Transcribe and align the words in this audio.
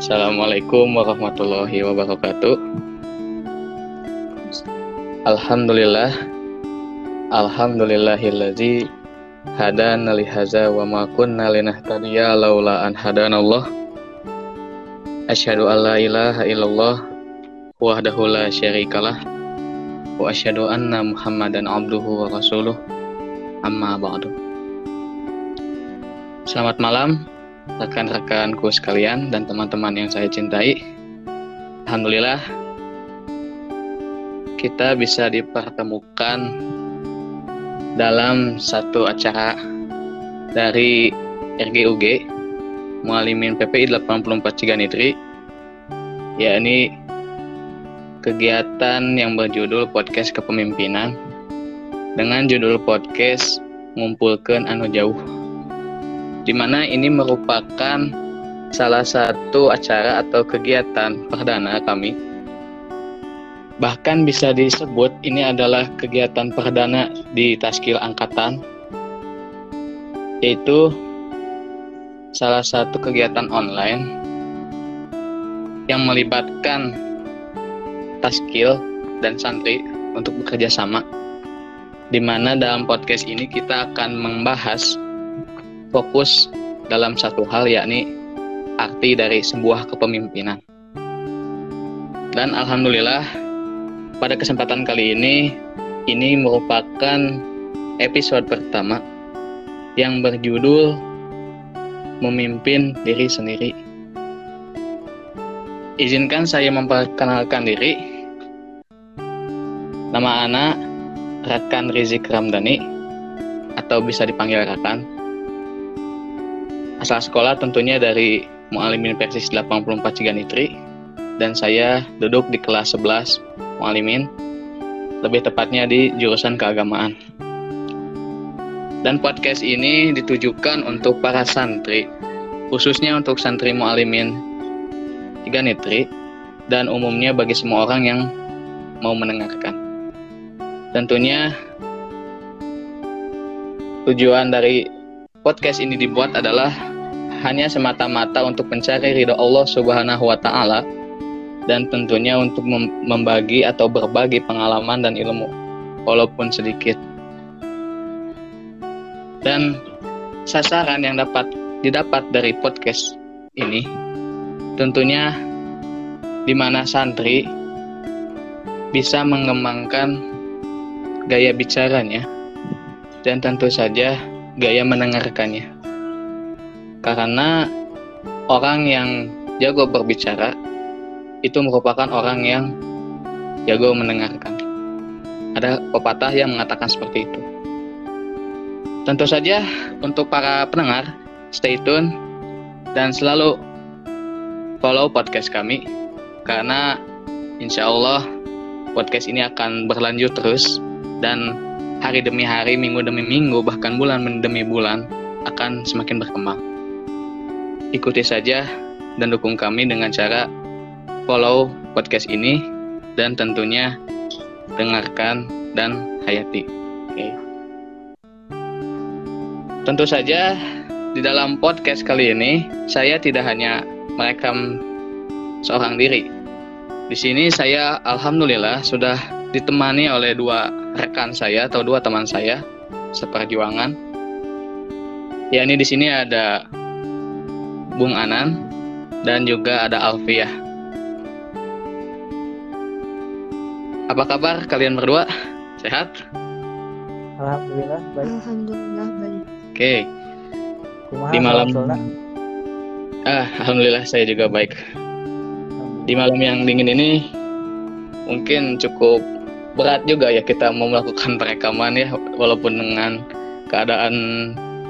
Assalamualaikum 0.00 0.96
warahmatullahi 0.96 1.84
wabarakatuh. 1.84 2.56
Alhamdulillah. 5.28 6.24
Alhamdulillahillazi 7.28 8.88
hadana 9.60 10.16
li 10.16 10.24
hadza 10.24 10.72
wa 10.72 10.88
ma 10.88 11.02
kunna 11.04 11.52
linahtadiya 11.52 12.32
laula 12.32 12.88
an 12.88 12.96
hadanallah. 12.96 13.68
Asyhadu 15.28 15.68
an 15.68 15.84
la 15.84 16.00
ilaha 16.00 16.48
illallah 16.48 17.04
wahdahu 17.76 18.24
la 18.24 18.48
syarikalah 18.48 19.20
wa 20.16 20.32
asyhadu 20.32 20.64
anna 20.64 21.04
Muhammadan 21.04 21.68
abduhu 21.68 22.24
wa 22.24 22.32
rasuluh. 22.32 22.80
Amma 23.60 24.00
ba'du. 24.00 24.32
Selamat 26.48 26.80
malam 26.80 27.28
rekan-rekanku 27.78 28.72
sekalian 28.74 29.30
dan 29.30 29.46
teman-teman 29.46 29.94
yang 29.94 30.10
saya 30.10 30.26
cintai. 30.26 30.82
Alhamdulillah 31.86 32.40
kita 34.58 34.92
bisa 34.98 35.32
dipertemukan 35.32 36.52
dalam 37.96 38.60
satu 38.60 39.08
acara 39.08 39.56
dari 40.52 41.08
RGUG 41.56 42.28
Mualimin 43.06 43.56
PPI 43.56 43.88
84 43.96 44.58
Ciganitri 44.60 45.16
yakni 46.36 46.92
kegiatan 48.20 49.16
yang 49.16 49.36
berjudul 49.36 49.88
podcast 49.88 50.36
kepemimpinan 50.36 51.16
dengan 52.20 52.44
judul 52.44 52.76
podcast 52.80 53.64
ngumpulkan 53.96 54.68
anu 54.68 54.88
jauh 54.92 55.16
di 56.44 56.52
mana 56.56 56.86
ini 56.86 57.12
merupakan 57.12 57.98
salah 58.70 59.02
satu 59.02 59.68
acara 59.74 60.22
atau 60.22 60.46
kegiatan 60.46 61.26
perdana 61.26 61.82
kami. 61.82 62.14
Bahkan 63.80 64.28
bisa 64.28 64.52
disebut 64.52 65.10
ini 65.24 65.40
adalah 65.40 65.88
kegiatan 65.96 66.52
perdana 66.52 67.08
di 67.32 67.56
Taskil 67.56 67.96
Angkatan, 67.96 68.60
yaitu 70.44 70.92
salah 72.36 72.62
satu 72.62 73.00
kegiatan 73.00 73.48
online 73.48 74.20
yang 75.88 76.04
melibatkan 76.04 76.94
Taskil 78.20 78.76
dan 79.24 79.40
santri 79.40 79.80
untuk 80.12 80.36
bekerja 80.44 80.68
sama. 80.68 81.00
Di 82.12 82.20
mana 82.20 82.58
dalam 82.58 82.84
podcast 82.84 83.24
ini 83.24 83.48
kita 83.48 83.90
akan 83.90 84.18
membahas 84.18 84.98
fokus 85.90 86.50
dalam 86.90 87.14
satu 87.14 87.46
hal 87.46 87.66
yakni 87.66 88.06
arti 88.78 89.14
dari 89.14 89.44
sebuah 89.44 89.90
kepemimpinan. 89.90 90.58
Dan 92.30 92.54
alhamdulillah 92.54 93.26
pada 94.22 94.38
kesempatan 94.38 94.86
kali 94.86 95.12
ini 95.18 95.54
ini 96.06 96.38
merupakan 96.38 97.38
episode 97.98 98.46
pertama 98.46 99.02
yang 99.98 100.22
berjudul 100.24 100.96
memimpin 102.22 102.94
diri 103.02 103.26
sendiri. 103.26 103.70
Izinkan 106.00 106.48
saya 106.48 106.72
memperkenalkan 106.72 107.68
diri. 107.68 107.92
Nama 110.10 110.48
anak 110.48 110.74
Rakan 111.44 111.92
Rizik 111.92 112.26
Ramdhani 112.26 112.80
atau 113.76 114.02
bisa 114.02 114.26
dipanggil 114.26 114.64
Rakan 114.64 115.19
Asal 117.00 117.24
sekolah 117.24 117.56
tentunya 117.56 117.96
dari 117.96 118.44
Mualimin 118.76 119.16
Persis 119.16 119.48
84 119.48 120.04
Ciganitri 120.20 120.76
dan 121.40 121.56
saya 121.56 122.04
duduk 122.20 122.44
di 122.52 122.60
kelas 122.60 122.92
11 122.92 123.40
Mualimin, 123.80 124.28
lebih 125.24 125.40
tepatnya 125.40 125.88
di 125.88 126.12
jurusan 126.20 126.60
keagamaan. 126.60 127.16
Dan 129.00 129.16
podcast 129.16 129.64
ini 129.64 130.12
ditujukan 130.12 130.84
untuk 130.84 131.24
para 131.24 131.40
santri, 131.48 132.04
khususnya 132.68 133.16
untuk 133.16 133.40
santri 133.40 133.72
Mualimin 133.72 134.36
Ciganitri 135.48 136.04
dan 136.68 136.84
umumnya 136.84 137.32
bagi 137.32 137.56
semua 137.56 137.88
orang 137.88 138.04
yang 138.04 138.20
mau 139.00 139.16
mendengarkan. 139.16 139.72
Tentunya 140.92 141.56
tujuan 144.04 144.52
dari 144.52 144.99
podcast 145.40 145.80
ini 145.80 145.96
dibuat 145.96 146.36
adalah 146.36 146.68
hanya 147.40 147.64
semata-mata 147.72 148.44
untuk 148.44 148.68
mencari 148.68 149.16
ridho 149.16 149.32
Allah 149.32 149.64
Subhanahu 149.64 150.28
wa 150.28 150.36
taala 150.36 150.84
dan 151.64 151.88
tentunya 151.88 152.36
untuk 152.36 152.64
membagi 153.08 153.64
atau 153.64 153.88
berbagi 153.88 154.44
pengalaman 154.44 155.00
dan 155.00 155.16
ilmu 155.16 155.48
walaupun 156.04 156.52
sedikit. 156.52 156.96
Dan 159.40 159.80
sasaran 160.44 161.00
yang 161.00 161.16
dapat 161.16 161.48
didapat 161.80 162.28
dari 162.28 162.52
podcast 162.60 163.16
ini 163.56 163.88
tentunya 164.76 165.32
di 166.44 166.52
mana 166.52 166.84
santri 166.84 167.48
bisa 168.92 169.24
mengembangkan 169.24 170.20
gaya 171.24 171.56
bicaranya 171.56 172.28
dan 173.24 173.40
tentu 173.40 173.72
saja 173.72 174.20
gaya 174.58 174.82
mendengarkannya 174.82 175.70
karena 177.00 177.70
orang 178.50 178.80
yang 178.88 179.08
jago 179.62 179.86
berbicara 179.86 180.56
itu 181.40 181.60
merupakan 181.64 182.08
orang 182.08 182.44
yang 182.44 182.64
jago 183.64 183.92
mendengarkan. 183.92 184.56
Ada 185.56 185.82
pepatah 185.90 186.32
yang 186.32 186.54
mengatakan 186.54 186.88
seperti 186.88 187.26
itu. 187.26 187.40
Tentu 189.08 189.24
saja 189.24 189.64
untuk 190.04 190.28
para 190.28 190.68
pendengar, 190.68 191.08
stay 191.50 191.80
tune 191.80 192.12
dan 192.92 193.10
selalu 193.10 193.56
follow 194.78 195.08
podcast 195.08 195.48
kami 195.48 195.88
karena 196.44 197.00
insya 197.58 197.88
Allah 197.88 198.24
podcast 198.92 199.26
ini 199.26 199.44
akan 199.44 199.88
berlanjut 199.88 200.36
terus 200.36 200.78
dan 201.24 201.56
hari 202.00 202.24
demi 202.24 202.42
hari, 202.42 202.74
minggu 202.80 203.04
demi 203.04 203.20
minggu, 203.20 203.60
bahkan 203.60 204.00
bulan 204.00 204.40
demi 204.40 204.64
bulan 204.64 205.04
akan 205.44 205.84
semakin 205.84 206.20
berkembang. 206.20 206.60
Ikuti 207.92 208.24
saja 208.24 208.64
dan 209.20 209.28
dukung 209.32 209.56
kami 209.56 209.84
dengan 209.84 210.08
cara 210.08 210.48
follow 211.28 211.68
podcast 211.92 212.26
ini 212.32 212.64
dan 213.14 213.36
tentunya 213.36 214.00
dengarkan 214.80 215.46
dan 215.76 216.20
hayati. 216.24 216.64
Oke. 217.12 217.28
Tentu 219.84 220.04
saja 220.06 220.54
di 221.12 221.20
dalam 221.20 221.58
podcast 221.58 222.06
kali 222.06 222.30
ini 222.30 222.68
saya 222.86 223.18
tidak 223.18 223.42
hanya 223.44 223.82
merekam 224.14 224.78
seorang 225.66 225.98
diri. 225.98 226.30
Di 227.10 227.16
sini 227.18 227.50
saya 227.50 227.98
alhamdulillah 228.06 228.86
sudah 228.86 229.39
ditemani 229.50 230.06
oleh 230.10 230.34
dua 230.34 230.70
rekan 230.94 231.34
saya 231.34 231.66
atau 231.66 231.82
dua 231.82 231.98
teman 231.98 232.26
saya 232.26 232.62
seperjuangan. 233.10 233.94
Ya 235.50 235.66
ini 235.66 235.74
di 235.74 235.86
sini 235.86 236.06
ada 236.06 236.62
Bung 237.98 238.14
Anan, 238.14 238.70
dan 239.26 239.44
juga 239.44 239.84
ada 239.84 240.00
Alfiah. 240.00 240.48
Apa 244.10 244.26
kabar 244.26 244.66
kalian 244.66 244.98
berdua? 244.98 245.28
Sehat? 245.78 246.10
Alhamdulillah 247.38 248.00
baik. 248.16 248.26
Alhamdulillah 248.26 249.08
baik. 249.20 249.42
Oke. 249.70 249.94
Kumaha 251.10 251.32
Di 251.32 251.38
malam 251.38 251.66
Solna? 251.70 251.96
Ah, 253.28 253.46
alhamdulillah 253.62 254.04
saya 254.08 254.24
juga 254.26 254.50
baik. 254.50 254.74
Di 256.08 256.14
malam 256.16 256.40
yang 256.40 256.64
dingin 256.66 256.90
ini 256.90 257.30
mungkin 258.26 258.80
cukup 258.80 259.22
berat 259.80 260.04
juga 260.04 260.28
ya 260.28 260.44
kita 260.44 260.68
mau 260.76 260.92
melakukan 260.92 261.40
perekaman 261.40 261.96
ya 261.96 262.12
walaupun 262.36 262.76
dengan 262.76 263.24
keadaan 263.72 264.14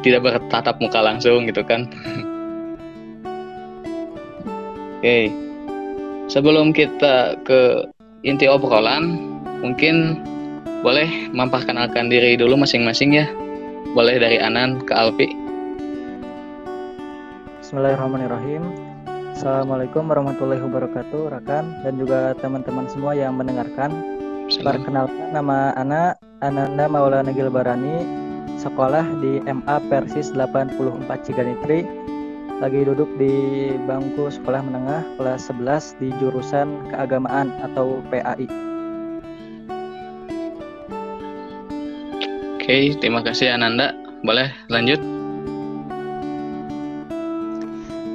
tidak 0.02 0.26
bertatap 0.26 0.82
muka 0.82 0.98
langsung 0.98 1.46
gitu 1.46 1.62
kan. 1.62 1.86
Oke, 5.00 5.30
sebelum 6.26 6.74
kita 6.74 7.38
ke 7.46 7.86
inti 8.26 8.50
obrolan, 8.50 9.16
mungkin 9.62 10.20
boleh 10.84 11.08
memperkenalkan 11.32 12.10
diri 12.10 12.36
dulu 12.36 12.58
masing-masing 12.60 13.16
ya. 13.16 13.24
Boleh 13.96 14.20
dari 14.20 14.36
Anan 14.36 14.84
ke 14.84 14.92
Alfi. 14.92 15.32
Bismillahirrahmanirrahim. 17.64 18.90
Assalamualaikum 19.32 20.04
warahmatullahi 20.04 20.60
wabarakatuh, 20.60 21.32
rekan 21.32 21.64
dan 21.80 21.96
juga 21.96 22.36
teman-teman 22.36 22.84
semua 22.92 23.16
yang 23.16 23.40
mendengarkan. 23.40 24.19
Perkenalkan 24.58 25.30
nama 25.30 25.70
Ana 25.78 26.18
Ananda 26.42 26.90
Maulana 26.90 27.30
Gilbarani, 27.30 28.02
sekolah 28.58 29.06
di 29.22 29.38
MA 29.46 29.76
Persis 29.86 30.34
84 30.34 31.06
Ciganitri 31.22 31.86
lagi 32.58 32.84
duduk 32.84 33.08
di 33.16 33.72
bangku 33.88 34.28
sekolah 34.28 34.60
menengah 34.60 35.00
kelas 35.16 35.48
11 35.48 35.96
di 36.02 36.12
jurusan 36.20 36.92
keagamaan 36.92 37.54
atau 37.64 38.04
PAI. 38.12 38.44
Oke, 42.60 43.00
terima 43.00 43.24
kasih 43.24 43.56
Ananda. 43.56 43.96
Boleh 44.20 44.52
lanjut? 44.68 45.00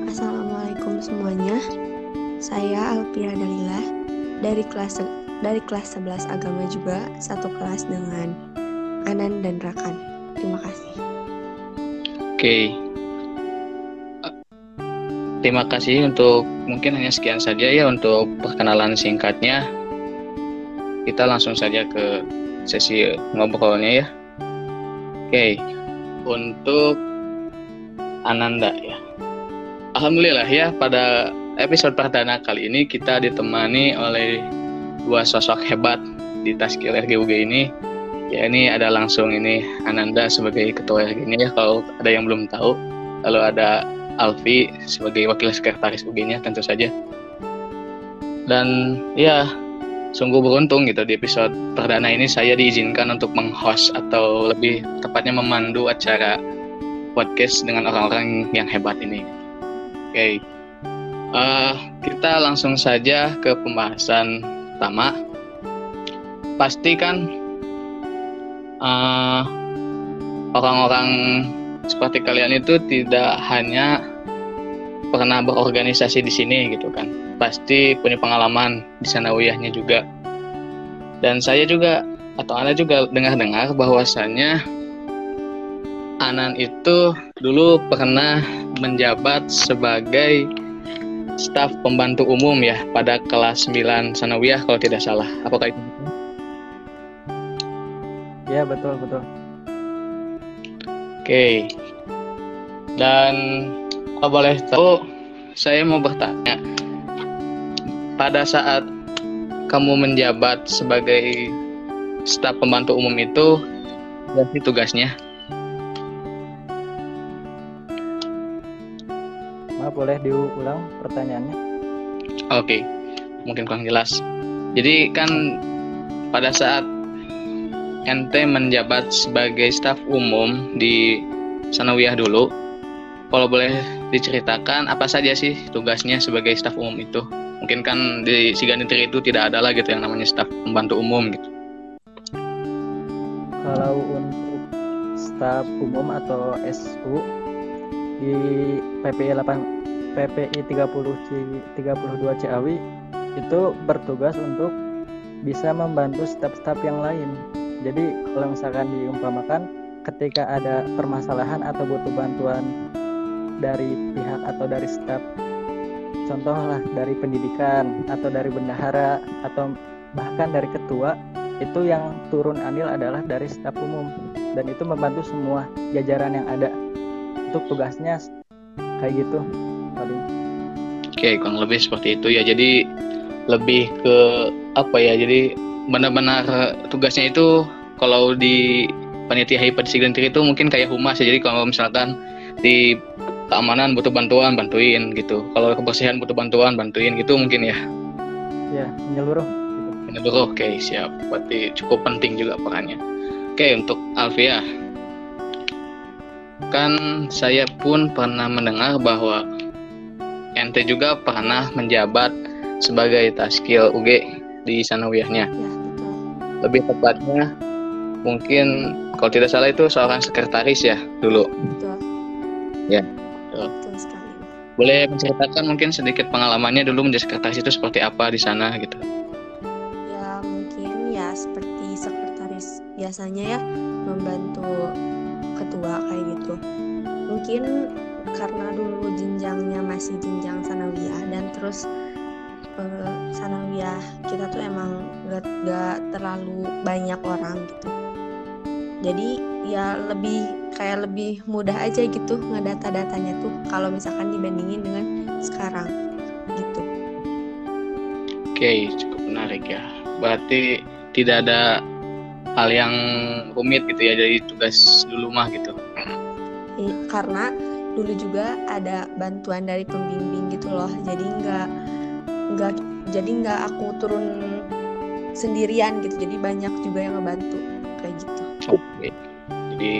Assalamualaikum 0.05 1.01
semuanya. 1.01 1.57
Saya 2.37 3.01
Alpira 3.01 3.33
Dalila 3.33 3.81
dari 4.45 4.61
kelas 4.69 5.01
dari 5.43 5.59
kelas 5.65 5.97
11 5.97 6.31
agama 6.31 6.63
juga 6.71 7.03
satu 7.19 7.51
kelas 7.51 7.87
dengan 7.87 8.31
Anan 9.09 9.43
dan 9.43 9.59
Rakan. 9.59 9.95
Terima 10.37 10.59
kasih. 10.61 10.91
Oke. 12.35 12.57
Terima 15.45 15.61
kasih 15.69 16.09
untuk 16.09 16.41
mungkin 16.65 16.97
hanya 16.97 17.13
sekian 17.13 17.37
saja 17.37 17.69
ya 17.69 17.85
untuk 17.85 18.25
perkenalan 18.41 18.97
singkatnya. 18.97 19.65
Kita 21.05 21.29
langsung 21.29 21.53
saja 21.53 21.85
ke 21.85 22.25
sesi 22.65 23.13
ngobrolnya 23.37 24.01
ya. 24.01 24.05
Oke. 25.29 25.61
Untuk 26.25 26.97
Ananda 28.25 28.73
ya. 28.73 28.97
Alhamdulillah 29.93 30.49
ya 30.49 30.73
pada 30.75 31.29
episode 31.61 31.93
perdana 31.93 32.41
kali 32.41 32.67
ini 32.67 32.83
kita 32.89 33.21
ditemani 33.21 33.95
oleh 33.95 34.41
dua 35.05 35.21
sosok 35.21 35.61
hebat 35.65 36.01
di 36.41 36.57
Taskil 36.57 36.93
RGUG 36.93 37.31
ini. 37.31 37.69
Ya 38.33 38.49
ini 38.49 38.67
ada 38.67 38.89
langsung 38.89 39.29
ini 39.29 39.61
Ananda 39.85 40.25
sebagai 40.25 40.73
ketua 40.73 41.13
ini 41.13 41.37
ya 41.37 41.53
kalau 41.53 41.85
ada 42.01 42.09
yang 42.09 42.25
belum 42.25 42.49
tahu. 42.49 42.73
Lalu 43.25 43.39
ada 43.41 43.85
Alfi 44.17 44.71
sebagai 44.85 45.27
wakil 45.29 45.53
sekretaris 45.53 46.05
UG-nya 46.05 46.41
tentu 46.41 46.63
saja. 46.63 46.89
Dan 48.45 48.97
ya 49.17 49.49
sungguh 50.15 50.39
beruntung 50.39 50.87
gitu 50.87 51.03
di 51.03 51.17
episode 51.17 51.51
perdana 51.75 52.07
ini 52.07 52.29
saya 52.29 52.55
diizinkan 52.55 53.11
untuk 53.11 53.33
menghost 53.35 53.91
atau 53.97 54.53
lebih 54.53 54.85
tepatnya 55.03 55.35
memandu 55.35 55.91
acara 55.91 56.39
podcast 57.17 57.67
dengan 57.67 57.89
orang-orang 57.89 58.47
yang 58.55 58.69
hebat 58.69 58.95
ini. 59.03 59.27
Oke, 60.11 60.15
okay. 60.15 60.33
uh, 61.35 61.75
kita 61.99 62.39
langsung 62.39 62.79
saja 62.79 63.35
ke 63.43 63.51
pembahasan 63.59 64.54
pertama. 64.75 65.15
Pasti 66.59 66.95
kan 66.99 67.27
uh, 68.83 69.43
orang-orang 70.55 71.09
seperti 71.87 72.23
kalian 72.23 72.55
itu 72.55 72.79
tidak 72.87 73.39
hanya 73.47 74.03
pernah 75.11 75.39
berorganisasi 75.43 76.23
di 76.25 76.31
sini 76.33 76.73
gitu 76.75 76.89
kan 76.91 77.07
pasti 77.37 77.93
punya 77.99 78.17
pengalaman 78.17 78.83
di 78.99 79.07
sanawiyahnya 79.07 79.69
juga 79.71 80.01
dan 81.21 81.39
saya 81.39 81.63
juga 81.63 82.03
atau 82.35 82.55
anda 82.57 82.75
juga 82.75 83.07
dengar-dengar 83.07 83.71
bahwasannya 83.77 84.59
Anan 86.15 86.55
itu 86.55 87.11
dulu 87.43 87.75
pernah 87.91 88.39
menjabat 88.79 89.51
sebagai 89.51 90.47
staf 91.35 91.73
pembantu 91.81 92.23
umum 92.25 92.61
ya 92.61 92.77
pada 92.93 93.17
kelas 93.25 93.65
9 93.67 94.15
sanawiyah 94.15 94.61
kalau 94.63 94.79
tidak 94.79 95.01
salah 95.01 95.27
apakah 95.43 95.73
itu 95.73 95.81
Ya 98.45 98.61
betul 98.63 98.95
betul. 99.01 99.19
Oke. 101.19 101.67
Dan 102.95 103.33
kalau 104.21 104.31
boleh 104.31 104.55
tahu, 104.69 105.03
saya 105.57 105.81
mau 105.81 105.99
bertanya. 105.99 106.55
Pada 108.15 108.47
saat 108.47 108.87
kamu 109.67 110.07
menjabat 110.07 110.69
sebagai 110.69 111.51
staf 112.23 112.55
pembantu 112.61 112.95
umum 112.95 113.17
itu, 113.19 113.59
apa 114.31 114.47
sih 114.55 114.61
tugasnya? 114.63 115.11
Maaf 119.85 120.01
boleh 120.01 120.17
diulang 120.17 120.81
pertanyaannya? 121.05 121.55
Oke, 122.49 122.81
mungkin 123.45 123.69
kurang 123.69 123.85
jelas. 123.85 124.17
Jadi 124.73 125.13
kan 125.13 125.29
pada 126.33 126.49
saat 126.49 126.81
ente 128.09 128.41
menjabat 128.49 129.13
sebagai 129.13 129.69
staf 129.69 130.01
umum 130.09 130.73
di 130.81 131.21
Sanawiyah 131.69 132.17
dulu. 132.17 132.49
Kalau 133.29 133.45
boleh 133.45 133.77
diceritakan 134.09 134.89
apa 134.89 135.05
saja 135.05 135.37
sih 135.37 135.53
tugasnya 135.69 136.17
sebagai 136.17 136.57
staf 136.57 136.73
umum 136.73 136.97
itu? 136.97 137.21
Mungkin 137.61 137.85
kan 137.85 138.25
di 138.25 138.57
Siganitri 138.57 139.05
itu 139.05 139.21
tidak 139.21 139.53
ada 139.53 139.61
lah 139.61 139.69
gitu 139.69 139.93
yang 139.93 140.01
namanya 140.01 140.25
staf 140.25 140.49
pembantu 140.65 140.97
umum 140.97 141.29
gitu. 141.29 141.45
Kalau 143.61 144.01
untuk 144.01 144.65
staf 145.13 145.69
umum 145.77 146.09
atau 146.09 146.57
SU 146.73 147.21
di 148.17 148.33
PPI 149.05 149.37
8 149.37 149.74
PPI 150.15 150.59
30 150.71 151.27
C 151.27 151.29
32 151.75 152.41
Ciawi 152.41 152.75
itu 153.35 153.59
bertugas 153.83 154.33
untuk 154.39 154.71
bisa 155.43 155.75
membantu 155.75 156.23
staf-staf 156.23 156.79
yang 156.81 157.03
lain. 157.03 157.35
Jadi 157.83 158.31
kalau 158.33 158.55
misalkan 158.55 158.87
diumpamakan 158.89 159.67
ketika 160.07 160.47
ada 160.47 160.87
permasalahan 160.95 161.61
atau 161.61 161.83
butuh 161.83 162.13
bantuan 162.15 162.63
dari 163.59 164.15
pihak 164.15 164.41
atau 164.55 164.65
dari 164.65 164.87
staf 164.87 165.21
contohlah 166.25 166.81
dari 166.97 167.13
pendidikan 167.19 168.05
atau 168.09 168.33
dari 168.33 168.49
bendahara 168.49 169.21
atau 169.45 169.77
bahkan 170.17 170.49
dari 170.49 170.65
ketua 170.73 171.13
itu 171.61 171.87
yang 171.87 172.11
turun 172.33 172.59
andil 172.59 172.89
adalah 172.89 173.23
dari 173.23 173.47
staf 173.47 173.77
umum. 173.79 174.11
Dan 174.55 174.71
itu 174.71 174.87
membantu 174.87 175.23
semua 175.27 175.67
jajaran 175.91 176.35
yang 176.35 176.47
ada 176.47 176.71
untuk 177.51 177.67
tugasnya 177.67 178.19
kayak 179.03 179.19
gitu 179.19 179.64
oke 181.25 181.41
kurang 181.41 181.57
lebih 181.57 181.81
seperti 181.81 182.21
itu 182.21 182.29
ya. 182.29 182.45
Jadi 182.45 182.85
lebih 183.49 183.89
ke 184.05 184.17
apa 184.77 184.97
ya 185.01 185.17
jadi 185.17 185.57
benar-benar 185.89 186.45
tugasnya 186.93 187.33
itu 187.33 187.65
kalau 187.97 188.37
di 188.37 188.85
panitia 189.25 189.57
HIPA 189.57 189.81
di 189.85 190.29
itu 190.29 190.39
mungkin 190.41 190.69
kayak 190.69 190.89
humas 190.93 191.17
ya 191.17 191.25
jadi 191.29 191.41
kalau 191.41 191.65
misalkan 191.65 192.13
di 192.61 192.97
keamanan 193.49 193.97
butuh 193.97 194.13
bantuan 194.13 194.53
bantuin 194.53 195.13
gitu. 195.17 195.41
Kalau 195.57 195.73
kebersihan 195.73 196.21
butuh 196.21 196.37
bantuan 196.37 196.77
bantuin 196.77 197.17
gitu 197.17 197.37
mungkin 197.37 197.65
ya. 197.65 197.77
Ya 198.69 198.87
menyeluruh. 199.09 199.45
Gitu. 199.45 199.91
menyeluruh 200.09 200.43
oke 200.53 200.57
okay, 200.61 200.77
siap. 200.77 201.09
Berarti 201.29 201.73
cukup 201.73 202.05
penting 202.05 202.37
juga 202.37 202.57
perannya. 202.61 202.97
Oke 203.53 203.65
okay, 203.65 203.71
untuk 203.77 203.97
Alfia 204.13 204.61
kan 206.73 207.27
saya 207.29 207.67
pun 207.83 208.09
pernah 208.11 208.47
mendengar 208.49 208.97
bahwa 208.97 209.45
ente 210.55 210.81
juga 210.87 211.19
pernah 211.19 211.69
menjabat 211.75 212.31
sebagai 212.83 213.35
taskil 213.35 213.91
UG 213.91 214.09
di 214.65 214.81
sanawiyahnya. 214.81 215.45
Ya, 215.47 215.69
Lebih 216.65 216.87
tepatnya 216.89 217.53
mungkin 218.25 218.65
kalau 219.21 219.31
tidak 219.31 219.53
salah 219.53 219.69
itu 219.69 219.85
seorang 219.85 220.19
sekretaris 220.19 220.81
ya 220.81 220.97
dulu. 221.21 221.45
Betul. 221.45 221.97
Ya. 222.89 223.05
Betul. 223.53 223.67
Betul 223.69 223.95
sekali. 224.01 224.31
Boleh 224.75 225.07
menceritakan 225.07 225.63
mungkin 225.71 225.89
sedikit 225.93 226.27
pengalamannya 226.33 226.83
dulu 226.89 227.07
menjadi 227.07 227.29
sekretaris 227.29 227.61
itu 227.61 227.71
seperti 227.71 228.03
apa 228.03 228.33
di 228.33 228.39
sana 228.41 228.75
gitu? 228.81 228.97
Ya 230.11 230.41
mungkin 230.43 231.15
ya 231.15 231.31
seperti 231.31 231.95
sekretaris 231.95 232.83
biasanya 232.99 233.55
ya 233.55 233.59
membantu 234.03 234.91
ketua 235.55 236.03
kayak 236.03 236.23
gitu. 236.35 236.53
Mungkin 237.25 237.61
karena 238.33 238.73
dulu 238.73 239.13
jenjangnya 239.13 239.85
masih 239.85 240.17
jenjang 240.17 240.65
sanawiyah 240.65 241.21
dan 241.29 241.53
terus 241.53 241.85
uh, 242.81 243.29
sanawiyah 243.35 244.01
kita 244.25 244.49
tuh 244.49 244.61
emang 244.65 245.05
gak, 245.29 245.45
gak 245.67 246.01
terlalu 246.09 246.65
banyak 246.81 247.19
orang 247.21 247.61
gitu. 247.69 247.89
Jadi 249.05 249.29
ya 249.69 250.01
lebih 250.09 250.71
kayak 250.73 251.05
lebih 251.05 251.41
mudah 251.45 251.77
aja 251.77 252.05
gitu 252.05 252.41
ngedata 252.41 252.89
datanya 252.89 253.37
tuh 253.41 253.53
kalau 253.69 253.93
misalkan 253.93 254.33
dibandingin 254.33 254.81
dengan 254.81 255.05
sekarang 255.41 255.89
gitu. 256.57 256.81
Oke 258.49 258.89
cukup 258.97 259.21
menarik 259.21 259.61
ya. 259.69 259.83
Berarti 260.17 260.81
tidak 261.13 261.45
ada 261.45 261.83
hal 262.55 262.69
yang 262.71 262.93
rumit 263.53 263.83
gitu 263.85 264.01
ya 264.01 264.15
dari 264.15 264.39
tugas 264.47 265.03
dulu 265.05 265.29
mah 265.29 265.51
gitu. 265.51 265.75
Karena 267.11 267.51
dulu 267.95 268.11
juga 268.19 268.59
ada 268.67 269.07
bantuan 269.15 269.63
dari 269.65 269.87
pembimbing 269.87 270.51
gitu 270.51 270.67
loh. 270.67 270.91
Jadi 271.07 271.23
nggak 271.23 271.67
nggak 272.55 272.71
jadi 273.15 273.29
nggak 273.41 273.59
aku 273.71 273.85
turun 274.03 274.25
sendirian 275.31 276.03
gitu. 276.03 276.19
Jadi 276.19 276.35
banyak 276.37 276.73
juga 276.83 276.99
yang 277.07 277.17
ngebantu 277.17 277.59
kayak 278.03 278.15
gitu. 278.19 278.43
Oke. 278.75 279.07
Jadi 279.49 279.93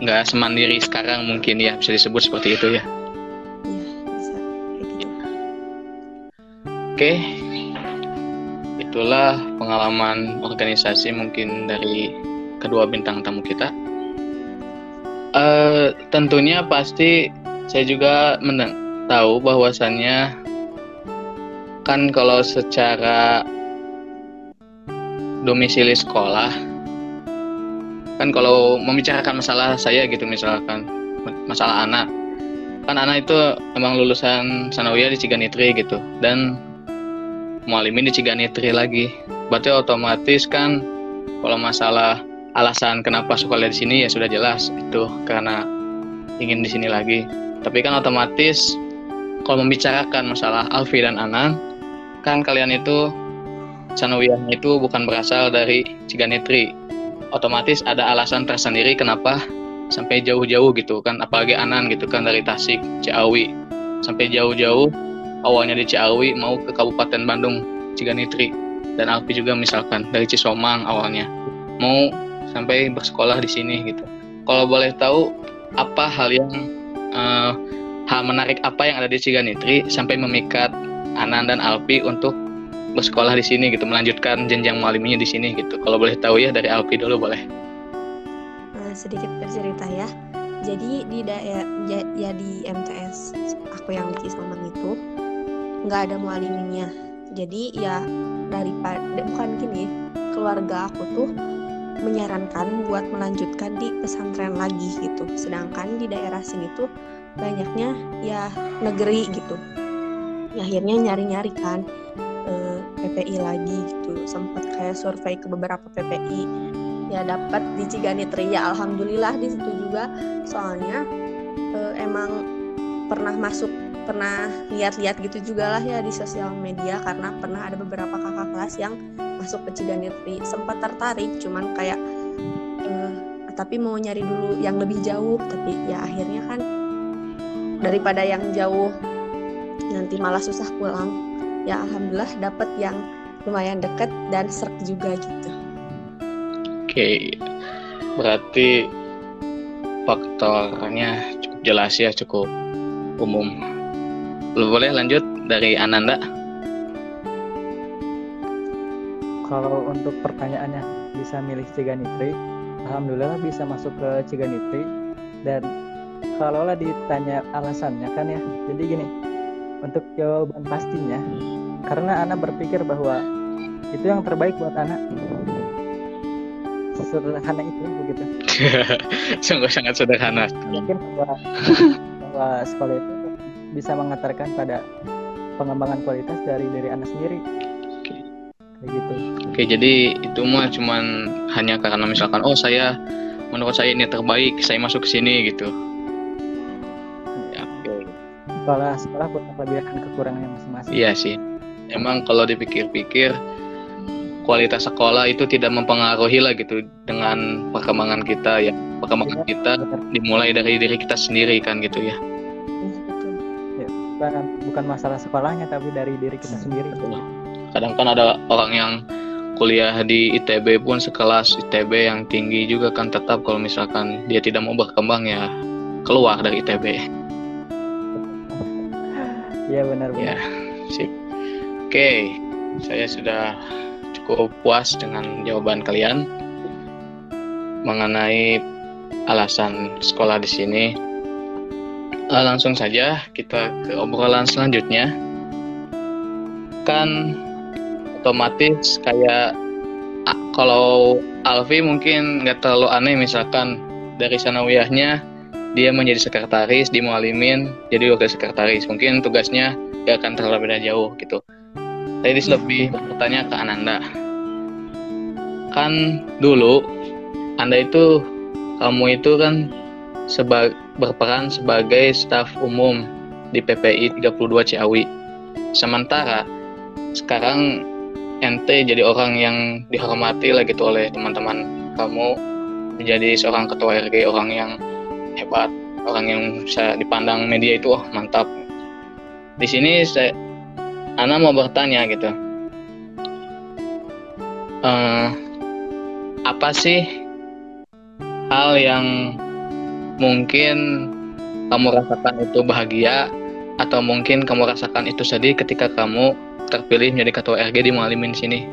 nggak 0.00 0.22
semandiri 0.26 0.76
sekarang 0.82 1.28
mungkin 1.30 1.60
ya 1.60 1.78
bisa 1.78 1.94
disebut 1.94 2.26
seperti 2.26 2.58
itu 2.58 2.66
ya. 2.76 2.82
ya 2.82 3.84
bisa. 4.10 4.36
Kayak 4.74 4.86
gitu. 4.98 5.06
Oke, 6.90 7.12
itulah 8.80 9.38
pengalaman 9.60 10.42
organisasi 10.42 11.14
mungkin 11.14 11.70
dari 11.70 12.10
kedua 12.58 12.88
bintang 12.88 13.22
tamu 13.22 13.40
kita. 13.44 13.70
Eh, 15.30 15.94
tentunya 16.10 16.58
pasti 16.66 17.30
saya 17.70 17.86
juga 17.86 18.34
meneng- 18.42 19.06
tahu 19.06 19.38
bahwasannya 19.42 20.34
kan 21.86 22.10
kalau 22.14 22.42
secara 22.42 23.42
domisili 25.42 25.94
sekolah 25.94 26.50
kan 28.22 28.28
kalau 28.30 28.78
membicarakan 28.78 29.42
masalah 29.42 29.74
saya 29.74 30.06
gitu 30.06 30.22
misalkan 30.28 30.86
masalah 31.50 31.88
anak 31.88 32.06
kan 32.86 32.98
anak 32.98 33.26
itu 33.26 33.38
emang 33.74 33.98
lulusan 33.98 34.70
sanawiyah 34.70 35.10
di 35.10 35.18
Ciganitri 35.18 35.74
gitu 35.74 35.98
dan 36.22 36.58
mualimin 37.68 38.08
di 38.08 38.12
Ciganitri 38.14 38.72
lagi. 38.72 39.12
Berarti 39.50 39.70
otomatis 39.70 40.46
kan 40.46 40.80
kalau 41.42 41.58
masalah 41.58 42.22
alasan 42.58 43.06
kenapa 43.06 43.38
sekolah 43.38 43.70
di 43.70 43.76
sini 43.76 43.96
ya 44.02 44.08
sudah 44.10 44.26
jelas 44.26 44.72
itu 44.74 45.06
karena 45.28 45.62
ingin 46.42 46.64
di 46.64 46.68
sini 46.72 46.88
lagi. 46.90 47.22
Tapi 47.60 47.84
kan 47.84 47.92
otomatis 47.94 48.74
kalau 49.44 49.62
membicarakan 49.62 50.32
masalah 50.32 50.66
Alfi 50.72 51.04
dan 51.04 51.20
Anang 51.20 51.60
kan 52.24 52.40
kalian 52.40 52.72
itu 52.72 53.12
sanawiyahnya 53.94 54.56
itu 54.56 54.80
bukan 54.80 55.04
berasal 55.04 55.52
dari 55.52 55.84
Ciganitri. 56.08 56.72
Otomatis 57.30 57.84
ada 57.86 58.10
alasan 58.10 58.48
tersendiri 58.48 58.98
kenapa 58.98 59.38
sampai 59.90 60.22
jauh-jauh 60.22 60.74
gitu 60.74 61.02
kan 61.02 61.18
apalagi 61.22 61.54
Anan 61.54 61.86
gitu 61.92 62.08
kan 62.08 62.26
dari 62.26 62.42
Tasik 62.42 62.80
Ciawi. 63.04 63.52
Sampai 64.00 64.32
jauh-jauh 64.32 64.88
awalnya 65.44 65.76
di 65.76 65.84
Ciawi 65.84 66.32
mau 66.34 66.56
ke 66.56 66.72
Kabupaten 66.72 67.22
Bandung 67.28 67.62
Ciganitri. 67.94 68.50
Dan 68.98 69.06
Alfi 69.06 69.36
juga 69.36 69.54
misalkan 69.54 70.08
dari 70.10 70.26
Cisomang 70.26 70.84
awalnya. 70.84 71.24
Mau 71.80 72.12
sampai 72.52 72.90
bersekolah 72.90 73.38
di 73.42 73.48
sini 73.50 73.82
gitu 73.86 74.04
kalau 74.44 74.66
boleh 74.66 74.90
tahu 74.98 75.34
apa 75.78 76.10
hal 76.10 76.30
yang 76.34 76.50
eh, 77.14 77.52
hal 78.10 78.22
menarik 78.26 78.58
apa 78.66 78.90
yang 78.90 78.96
ada 79.02 79.08
di 79.10 79.18
Ciganitri 79.18 79.86
sampai 79.86 80.18
memikat 80.18 80.74
Anan 81.14 81.50
dan 81.50 81.62
Alfi 81.62 82.02
untuk 82.02 82.34
bersekolah 82.98 83.38
di 83.38 83.44
sini 83.46 83.70
gitu 83.70 83.86
melanjutkan 83.86 84.50
jenjang 84.50 84.82
mualiminya 84.82 85.22
di 85.22 85.28
sini 85.28 85.54
gitu 85.54 85.78
kalau 85.86 85.98
boleh 85.98 86.18
tahu 86.18 86.42
ya 86.42 86.50
dari 86.50 86.66
Alfi 86.66 86.98
dulu 86.98 87.30
boleh 87.30 87.60
Nah, 88.90 88.98
sedikit 88.98 89.30
bercerita 89.38 89.86
ya. 89.86 90.10
Jadi 90.66 91.06
di 91.06 91.22
daerah 91.22 91.62
ya, 91.86 92.02
ya 92.18 92.34
di 92.34 92.66
MTS 92.66 93.30
aku 93.70 93.94
yang 93.94 94.10
di 94.10 94.26
Cisomang 94.26 94.66
itu 94.66 94.98
nggak 95.86 96.10
ada 96.10 96.18
mualiminnya. 96.18 96.90
Jadi 97.30 97.70
ya 97.78 98.02
daripada 98.50 98.98
bukan 99.22 99.62
gini, 99.62 99.86
keluarga 100.34 100.90
aku 100.90 101.06
tuh 101.14 101.30
menyarankan 102.02 102.88
buat 102.88 103.04
melanjutkan 103.08 103.76
di 103.76 103.92
pesantren 104.00 104.56
lagi 104.56 104.98
gitu. 105.00 105.24
Sedangkan 105.36 106.00
di 106.00 106.08
daerah 106.10 106.40
sini 106.40 106.68
tuh 106.74 106.88
banyaknya 107.38 107.94
ya 108.24 108.50
negeri 108.82 109.28
gitu. 109.30 109.56
Ya, 110.56 110.66
akhirnya 110.66 110.94
nyari-nyari 111.10 111.52
kan 111.54 111.86
eh, 112.48 112.78
PPI 112.98 113.36
lagi 113.38 113.78
gitu. 113.86 114.26
Sempat 114.26 114.66
kayak 114.74 114.98
survei 114.98 115.38
ke 115.38 115.46
beberapa 115.46 115.86
PPI 115.92 116.42
ya 117.10 117.26
dapat 117.26 117.62
di 117.74 117.84
Ciganitri 117.90 118.54
ya 118.54 118.70
alhamdulillah 118.70 119.34
di 119.34 119.50
situ 119.50 119.70
juga 119.82 120.06
soalnya 120.46 121.02
eh, 121.74 121.92
emang 121.98 122.30
pernah 123.10 123.34
masuk 123.34 123.68
pernah 124.04 124.48
lihat-lihat 124.72 125.20
gitu 125.20 125.52
juga 125.52 125.78
lah 125.78 125.82
ya 125.82 126.00
di 126.00 126.12
sosial 126.12 126.52
media 126.52 127.00
karena 127.04 127.32
pernah 127.38 127.68
ada 127.68 127.76
beberapa 127.76 128.16
kakak 128.16 128.48
kelas 128.52 128.74
yang 128.80 128.94
masuk 129.40 129.64
ke 129.68 129.80
Ciganitri 129.80 130.40
sempat 130.44 130.80
tertarik 130.84 131.40
cuman 131.40 131.72
kayak 131.76 132.00
eh, 132.84 133.10
tapi 133.60 133.76
mau 133.76 134.00
nyari 134.00 134.24
dulu 134.24 134.56
yang 134.56 134.80
lebih 134.80 135.04
jauh. 135.04 135.36
Tapi 135.36 135.92
ya 135.92 136.00
akhirnya 136.00 136.42
kan 136.48 136.60
daripada 137.84 138.24
yang 138.24 138.40
jauh 138.56 138.88
nanti 139.92 140.16
malah 140.16 140.40
susah 140.40 140.64
pulang. 140.80 141.12
Ya 141.68 141.84
alhamdulillah 141.84 142.30
dapat 142.40 142.68
yang 142.80 142.96
lumayan 143.44 143.84
deket 143.84 144.08
dan 144.32 144.48
serk 144.48 144.72
juga 144.84 145.12
gitu. 145.16 145.50
Oke, 146.88 147.36
berarti 148.16 148.88
faktornya 150.08 151.38
cukup 151.44 151.60
jelas 151.62 152.00
ya, 152.00 152.10
cukup 152.10 152.48
umum. 153.20 153.69
Boleh 154.50 154.90
lanjut 154.90 155.22
dari 155.46 155.78
Ananda? 155.78 156.18
Kalau 159.46 159.86
untuk 159.86 160.14
pertanyaannya 160.26 160.82
bisa 161.14 161.38
milih 161.38 161.66
Ciganitri, 161.70 162.34
alhamdulillah 162.86 163.38
bisa 163.42 163.62
masuk 163.62 163.94
ke 164.02 164.26
Ciganitri 164.26 164.82
dan 165.46 165.62
kalau 166.42 166.66
lah 166.66 166.74
ditanya 166.74 167.46
alasannya 167.54 168.10
kan 168.18 168.26
ya, 168.26 168.42
jadi 168.74 168.82
gini, 168.90 169.06
untuk 169.86 170.02
jawaban 170.18 170.66
pastinya, 170.66 171.18
karena 171.86 172.26
anak 172.26 172.42
berpikir 172.42 172.82
bahwa 172.82 173.22
itu 173.94 174.02
yang 174.02 174.26
terbaik 174.26 174.58
buat 174.58 174.74
anak. 174.74 174.98
Sesederhana 176.98 177.62
itu 177.62 177.82
begitu. 178.02 178.22
Sungguh 179.46 179.70
sangat 179.70 179.94
sederhana. 179.98 180.50
Yakin 180.74 180.98
bahwa, 180.98 181.38
bahwa 182.34 182.48
sekolah 182.66 182.94
itu 182.98 183.19
bisa 183.74 183.94
mengantarkan 183.94 184.48
pada 184.58 184.82
pengembangan 185.60 186.00
kualitas 186.02 186.38
dari 186.48 186.66
diri 186.72 186.88
anak 186.88 187.06
sendiri. 187.06 187.38
Kayak 188.80 188.90
gitu. 188.96 189.12
Oke, 189.50 189.62
jadi 189.68 189.92
itu 190.16 190.40
mah 190.46 190.72
cuman 190.72 191.04
hanya 191.52 191.76
karena 191.76 192.06
misalkan 192.08 192.40
oh 192.40 192.56
saya 192.56 192.96
menurut 193.52 193.76
saya 193.76 193.92
ini 193.92 194.08
terbaik, 194.08 194.56
saya 194.64 194.80
masuk 194.80 195.04
ke 195.04 195.08
sini 195.18 195.52
gitu. 195.52 195.68
Ya, 197.52 197.68
oke. 197.68 198.08
Sekolah 198.48 198.92
sekolah 198.96 199.26
punya 199.28 199.52
kelebihan 199.58 199.96
kekurangannya 200.00 200.48
masing-masing. 200.56 200.92
Iya 200.96 201.10
sih. 201.12 201.36
Emang 201.90 202.22
kalau 202.24 202.46
dipikir-pikir 202.46 203.34
kualitas 204.46 204.88
sekolah 204.88 205.28
itu 205.28 205.44
tidak 205.44 205.74
mempengaruhi 205.74 206.40
lah 206.40 206.56
gitu 206.56 206.86
dengan 207.04 207.68
perkembangan 207.74 208.24
kita 208.24 208.64
ya. 208.64 208.74
Perkembangan 209.02 209.44
kita 209.44 209.72
dimulai 210.14 210.54
dari 210.54 210.78
diri 210.80 210.96
kita 210.96 211.18
sendiri 211.18 211.60
kan 211.60 211.82
gitu 211.84 212.00
ya. 212.00 212.29
Bukan 214.20 214.60
bukan 214.68 214.84
masalah 214.84 215.16
sekolahnya 215.16 215.64
tapi 215.72 215.88
dari 215.96 216.12
diri 216.20 216.36
kita 216.36 216.60
sendiri 216.60 216.92
Kadang 217.72 217.96
kan 217.96 218.04
ada 218.04 218.36
orang 218.52 218.70
yang 218.76 218.92
kuliah 219.56 220.04
di 220.04 220.36
ITB 220.36 220.84
pun 220.84 221.00
sekelas 221.00 221.56
ITB 221.56 221.88
yang 222.04 222.28
tinggi 222.28 222.68
juga 222.68 222.92
kan 222.92 223.08
tetap 223.08 223.40
kalau 223.48 223.56
misalkan 223.56 224.28
dia 224.28 224.44
tidak 224.44 224.60
mau 224.68 224.76
berkembang 224.76 225.24
ya 225.24 225.48
keluar 226.04 226.36
dari 226.44 226.60
ITB. 226.60 226.84
iya 229.72 229.88
benar 229.88 230.12
Ya, 230.20 230.36
benar 230.36 230.68
sip. 230.92 231.08
Oke, 231.88 232.36
saya 232.84 233.08
sudah 233.08 233.56
cukup 234.12 234.52
puas 234.60 234.92
dengan 235.00 235.48
jawaban 235.48 235.80
kalian 235.80 236.28
mengenai 237.88 238.60
alasan 239.26 239.96
sekolah 240.04 240.38
di 240.42 240.48
sini. 240.50 240.84
Eh, 242.30 242.44
langsung 242.46 242.78
saja 242.78 243.26
kita 243.34 243.74
ke 243.82 243.98
obrolan 243.98 244.46
selanjutnya. 244.46 245.10
Kan 246.86 247.34
otomatis 248.22 249.02
kayak 249.02 249.50
a- 250.30 250.42
kalau 250.54 251.18
Alfi 251.42 251.82
mungkin 251.82 252.46
nggak 252.46 252.62
terlalu 252.62 252.86
aneh 252.86 253.18
misalkan 253.18 253.82
dari 254.22 254.38
sanawiyahnya 254.38 255.18
dia 255.74 255.90
menjadi 255.90 256.30
sekretaris 256.30 256.86
di 256.94 257.02
Mualimin 257.02 257.74
jadi 257.90 258.14
wakil 258.14 258.30
sekretaris. 258.30 258.86
Mungkin 258.86 259.26
tugasnya 259.26 259.74
gak 260.06 260.22
akan 260.22 260.38
terlalu 260.38 260.70
beda 260.70 260.86
jauh 260.86 261.10
gitu. 261.18 261.42
Dis 262.22 262.46
lebih 262.46 262.94
bertanya 262.94 263.42
ke 263.50 263.54
Ananda. 263.58 263.98
Kan 265.74 266.22
dulu 266.38 266.86
Anda 267.58 267.82
itu 267.82 268.22
kamu 268.78 269.18
itu 269.18 269.34
kan 269.34 269.74
seba- 270.30 270.72
berperan 271.02 271.50
sebagai 271.50 272.14
staf 272.14 272.46
umum 272.62 273.02
di 273.50 273.58
PPI 273.58 274.14
32 274.22 274.62
Ciawi. 274.62 275.02
Sementara 275.74 276.46
sekarang 277.18 277.82
ente 278.40 278.86
jadi 278.86 279.02
orang 279.02 279.34
yang 279.36 279.56
dihormati 279.90 280.54
lah 280.54 280.62
gitu 280.62 280.88
oleh 280.88 281.10
teman-teman 281.10 281.66
kamu 281.98 282.38
menjadi 282.96 283.36
seorang 283.36 283.66
ketua 283.68 284.06
RG 284.06 284.24
orang 284.24 284.48
yang 284.48 284.70
hebat 285.36 285.68
orang 286.06 286.26
yang 286.30 286.42
bisa 286.64 286.96
dipandang 286.96 287.50
media 287.50 287.76
itu 287.76 287.92
oh 287.92 288.02
mantap. 288.14 288.46
Di 289.60 289.66
sini 289.68 290.06
saya 290.06 290.32
Ana 291.20 291.36
mau 291.36 291.52
bertanya 291.52 292.08
gitu. 292.08 292.32
Eh, 294.80 295.28
apa 296.48 296.68
sih 296.72 297.28
hal 298.48 298.80
yang 298.80 299.36
mungkin 300.20 300.76
kamu 301.72 301.88
rasakan 301.96 302.44
itu 302.44 302.60
bahagia 302.60 303.32
atau 303.80 304.04
mungkin 304.04 304.44
kamu 304.44 304.68
rasakan 304.68 305.08
itu 305.08 305.24
sedih 305.24 305.56
ketika 305.56 305.88
kamu 305.96 306.36
terpilih 306.68 307.16
menjadi 307.16 307.40
ketua 307.40 307.56
RG 307.72 307.88
di 307.88 307.90
Mualimin 307.90 308.36
sini. 308.36 308.68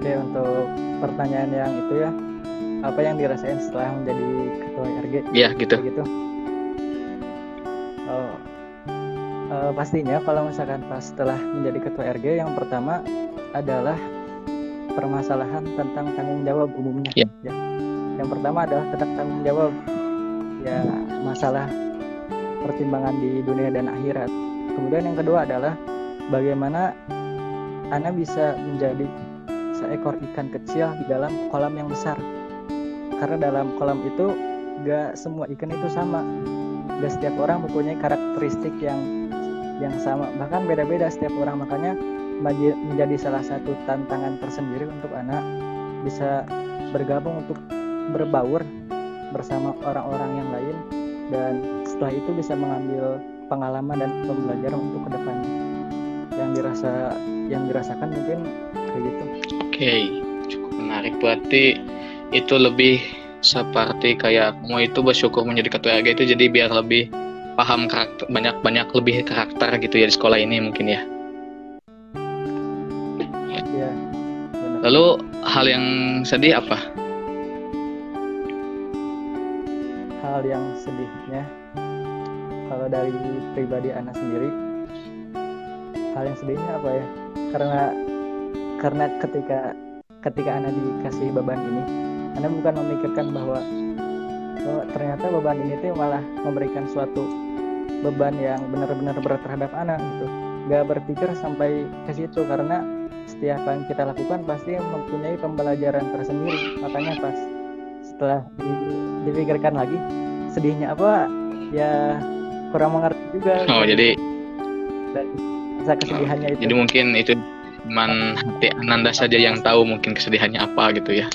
Oke, 0.00 0.12
untuk 0.16 0.64
pertanyaan 1.04 1.50
yang 1.52 1.72
itu 1.84 1.94
ya, 2.00 2.10
apa 2.88 3.00
yang 3.04 3.20
dirasain 3.20 3.60
setelah 3.60 3.92
menjadi 4.00 4.26
ketua 4.64 4.86
RG? 5.04 5.14
Iya 5.36 5.48
gitu. 5.60 5.76
Gitu. 5.84 6.02
Oh, 8.08 8.32
eh, 9.64 9.72
pastinya 9.72 10.20
kalau 10.20 10.52
misalkan 10.52 10.84
pas 10.86 11.00
setelah 11.00 11.40
menjadi 11.40 11.78
ketua 11.88 12.04
RG, 12.12 12.26
yang 12.44 12.52
pertama 12.52 13.00
adalah 13.56 13.96
permasalahan 14.92 15.64
tentang 15.74 16.12
tanggung 16.12 16.44
jawab 16.44 16.68
umumnya. 16.76 17.12
Iya. 17.16 17.28
Ya. 17.42 17.52
Yang 18.20 18.28
pertama 18.38 18.58
adalah 18.68 18.84
tentang 18.94 19.10
tanggung 19.16 19.42
jawab. 19.42 19.72
Ya, 20.64 20.80
masalah 21.20 21.68
pertimbangan 22.64 23.20
di 23.20 23.44
dunia 23.44 23.68
dan 23.68 23.92
akhirat. 23.92 24.32
Kemudian 24.74 25.12
yang 25.12 25.18
kedua 25.20 25.44
adalah 25.44 25.76
bagaimana 26.32 26.96
Anda 27.92 28.10
bisa 28.16 28.56
menjadi 28.56 29.04
seekor 29.76 30.16
ikan 30.32 30.48
kecil 30.48 30.96
di 30.96 31.04
dalam 31.04 31.52
kolam 31.52 31.76
yang 31.76 31.92
besar. 31.92 32.16
Karena 33.20 33.36
dalam 33.52 33.76
kolam 33.76 34.00
itu 34.08 34.32
gak 34.88 35.20
semua 35.20 35.44
ikan 35.52 35.68
itu 35.68 35.88
sama. 35.92 36.24
Gak 37.04 37.20
setiap 37.20 37.36
orang 37.44 37.68
mempunyai 37.68 38.00
karakteristik 38.00 38.72
yang 38.80 39.23
yang 39.82 39.94
sama. 40.02 40.30
Bahkan 40.38 40.66
beda-beda 40.70 41.10
setiap 41.10 41.34
orang. 41.38 41.64
Makanya 41.64 41.92
menjadi 42.42 43.16
salah 43.16 43.42
satu 43.42 43.78
tantangan 43.86 44.42
tersendiri 44.42 44.90
untuk 44.90 45.14
anak 45.14 45.40
bisa 46.02 46.44
bergabung 46.90 47.46
untuk 47.46 47.58
berbaur 48.12 48.60
bersama 49.32 49.72
orang-orang 49.82 50.30
yang 50.38 50.48
lain 50.52 50.76
dan 51.32 51.52
setelah 51.88 52.12
itu 52.12 52.30
bisa 52.36 52.52
mengambil 52.52 53.18
pengalaman 53.48 53.96
dan 54.02 54.10
pembelajaran 54.28 54.78
untuk 54.78 55.00
ke 55.08 55.10
depannya 55.16 55.52
yang 56.34 56.50
dirasa 56.52 56.92
yang 57.48 57.62
dirasakan 57.70 58.08
mungkin 58.12 58.38
kayak 58.74 59.02
gitu 59.08 59.24
Oke, 59.64 59.94
cukup 60.52 60.70
menarik. 60.78 61.14
Berarti 61.18 61.82
itu 62.30 62.54
lebih 62.54 63.02
seperti 63.42 64.16
kayak 64.16 64.56
kamu 64.62 64.88
itu 64.88 65.02
bersyukur 65.02 65.44
menjadi 65.44 65.68
ketua 65.76 66.00
RG 66.00 66.08
itu 66.16 66.24
jadi 66.32 66.44
biar 66.48 66.70
lebih 66.72 67.10
paham 67.54 67.86
karakter 67.86 68.26
banyak-banyak 68.26 68.86
lebih 68.94 69.22
karakter 69.22 69.78
gitu 69.78 70.02
ya 70.02 70.06
di 70.10 70.14
sekolah 70.14 70.38
ini 70.38 70.58
mungkin 70.58 70.86
ya. 70.90 71.00
ya 73.74 73.90
benar 74.54 74.80
Lalu 74.84 75.06
hal 75.46 75.64
yang 75.70 75.84
sedih 76.26 76.58
apa? 76.58 77.04
hal 80.34 80.42
yang 80.42 80.74
sedihnya 80.82 81.46
kalau 82.66 82.90
dari 82.90 83.14
pribadi 83.54 83.94
anak 83.94 84.18
sendiri 84.18 84.50
hal 86.10 86.26
yang 86.26 86.38
sedihnya 86.42 86.70
apa 86.74 86.90
ya 86.90 87.06
karena 87.54 87.82
karena 88.82 89.04
ketika 89.22 89.60
ketika 90.26 90.50
anak 90.58 90.74
dikasih 90.74 91.30
beban 91.30 91.60
ini 91.62 91.82
anak 92.34 92.50
bukan 92.50 92.74
memikirkan 92.82 93.26
bahwa 93.30 93.62
oh, 94.66 94.82
ternyata 94.90 95.24
beban 95.30 95.58
ini 95.62 95.78
tuh 95.78 95.94
malah 95.94 96.22
memberikan 96.42 96.90
suatu 96.90 97.43
beban 98.04 98.36
yang 98.36 98.60
benar-benar 98.68 99.16
berat 99.24 99.40
terhadap 99.40 99.72
anak 99.72 99.96
gitu 99.96 100.26
gak 100.68 100.84
berpikir 100.88 101.28
sampai 101.40 101.88
ke 102.04 102.12
situ 102.12 102.44
karena 102.44 102.84
setiap 103.24 103.64
yang 103.64 103.88
kita 103.88 104.04
lakukan 104.04 104.44
pasti 104.44 104.76
mempunyai 104.76 105.40
pembelajaran 105.40 106.04
tersendiri 106.12 106.84
makanya 106.84 107.16
pas 107.20 107.38
setelah 108.04 108.40
di- 108.60 109.32
dipikirkan 109.32 109.72
lagi 109.72 109.96
sedihnya 110.52 110.92
apa 110.92 111.28
ya 111.72 112.20
kurang 112.70 113.00
mengerti 113.00 113.24
juga 113.40 113.64
Oh, 113.72 113.84
jadi 113.88 114.12
dan 115.16 115.26
rasa 115.80 115.92
kesedihannya 116.00 116.48
itu 116.52 116.60
jadi 116.68 116.74
mungkin 116.76 117.06
itu 117.16 117.32
cuman 117.84 118.36
hati 118.36 118.68
Ananda 118.80 119.12
saja 119.12 119.36
yang 119.36 119.60
tahu 119.60 119.84
mungkin 119.84 120.16
kesedihannya 120.16 120.56
apa 120.56 120.96
gitu 120.96 121.20
ya. 121.20 121.26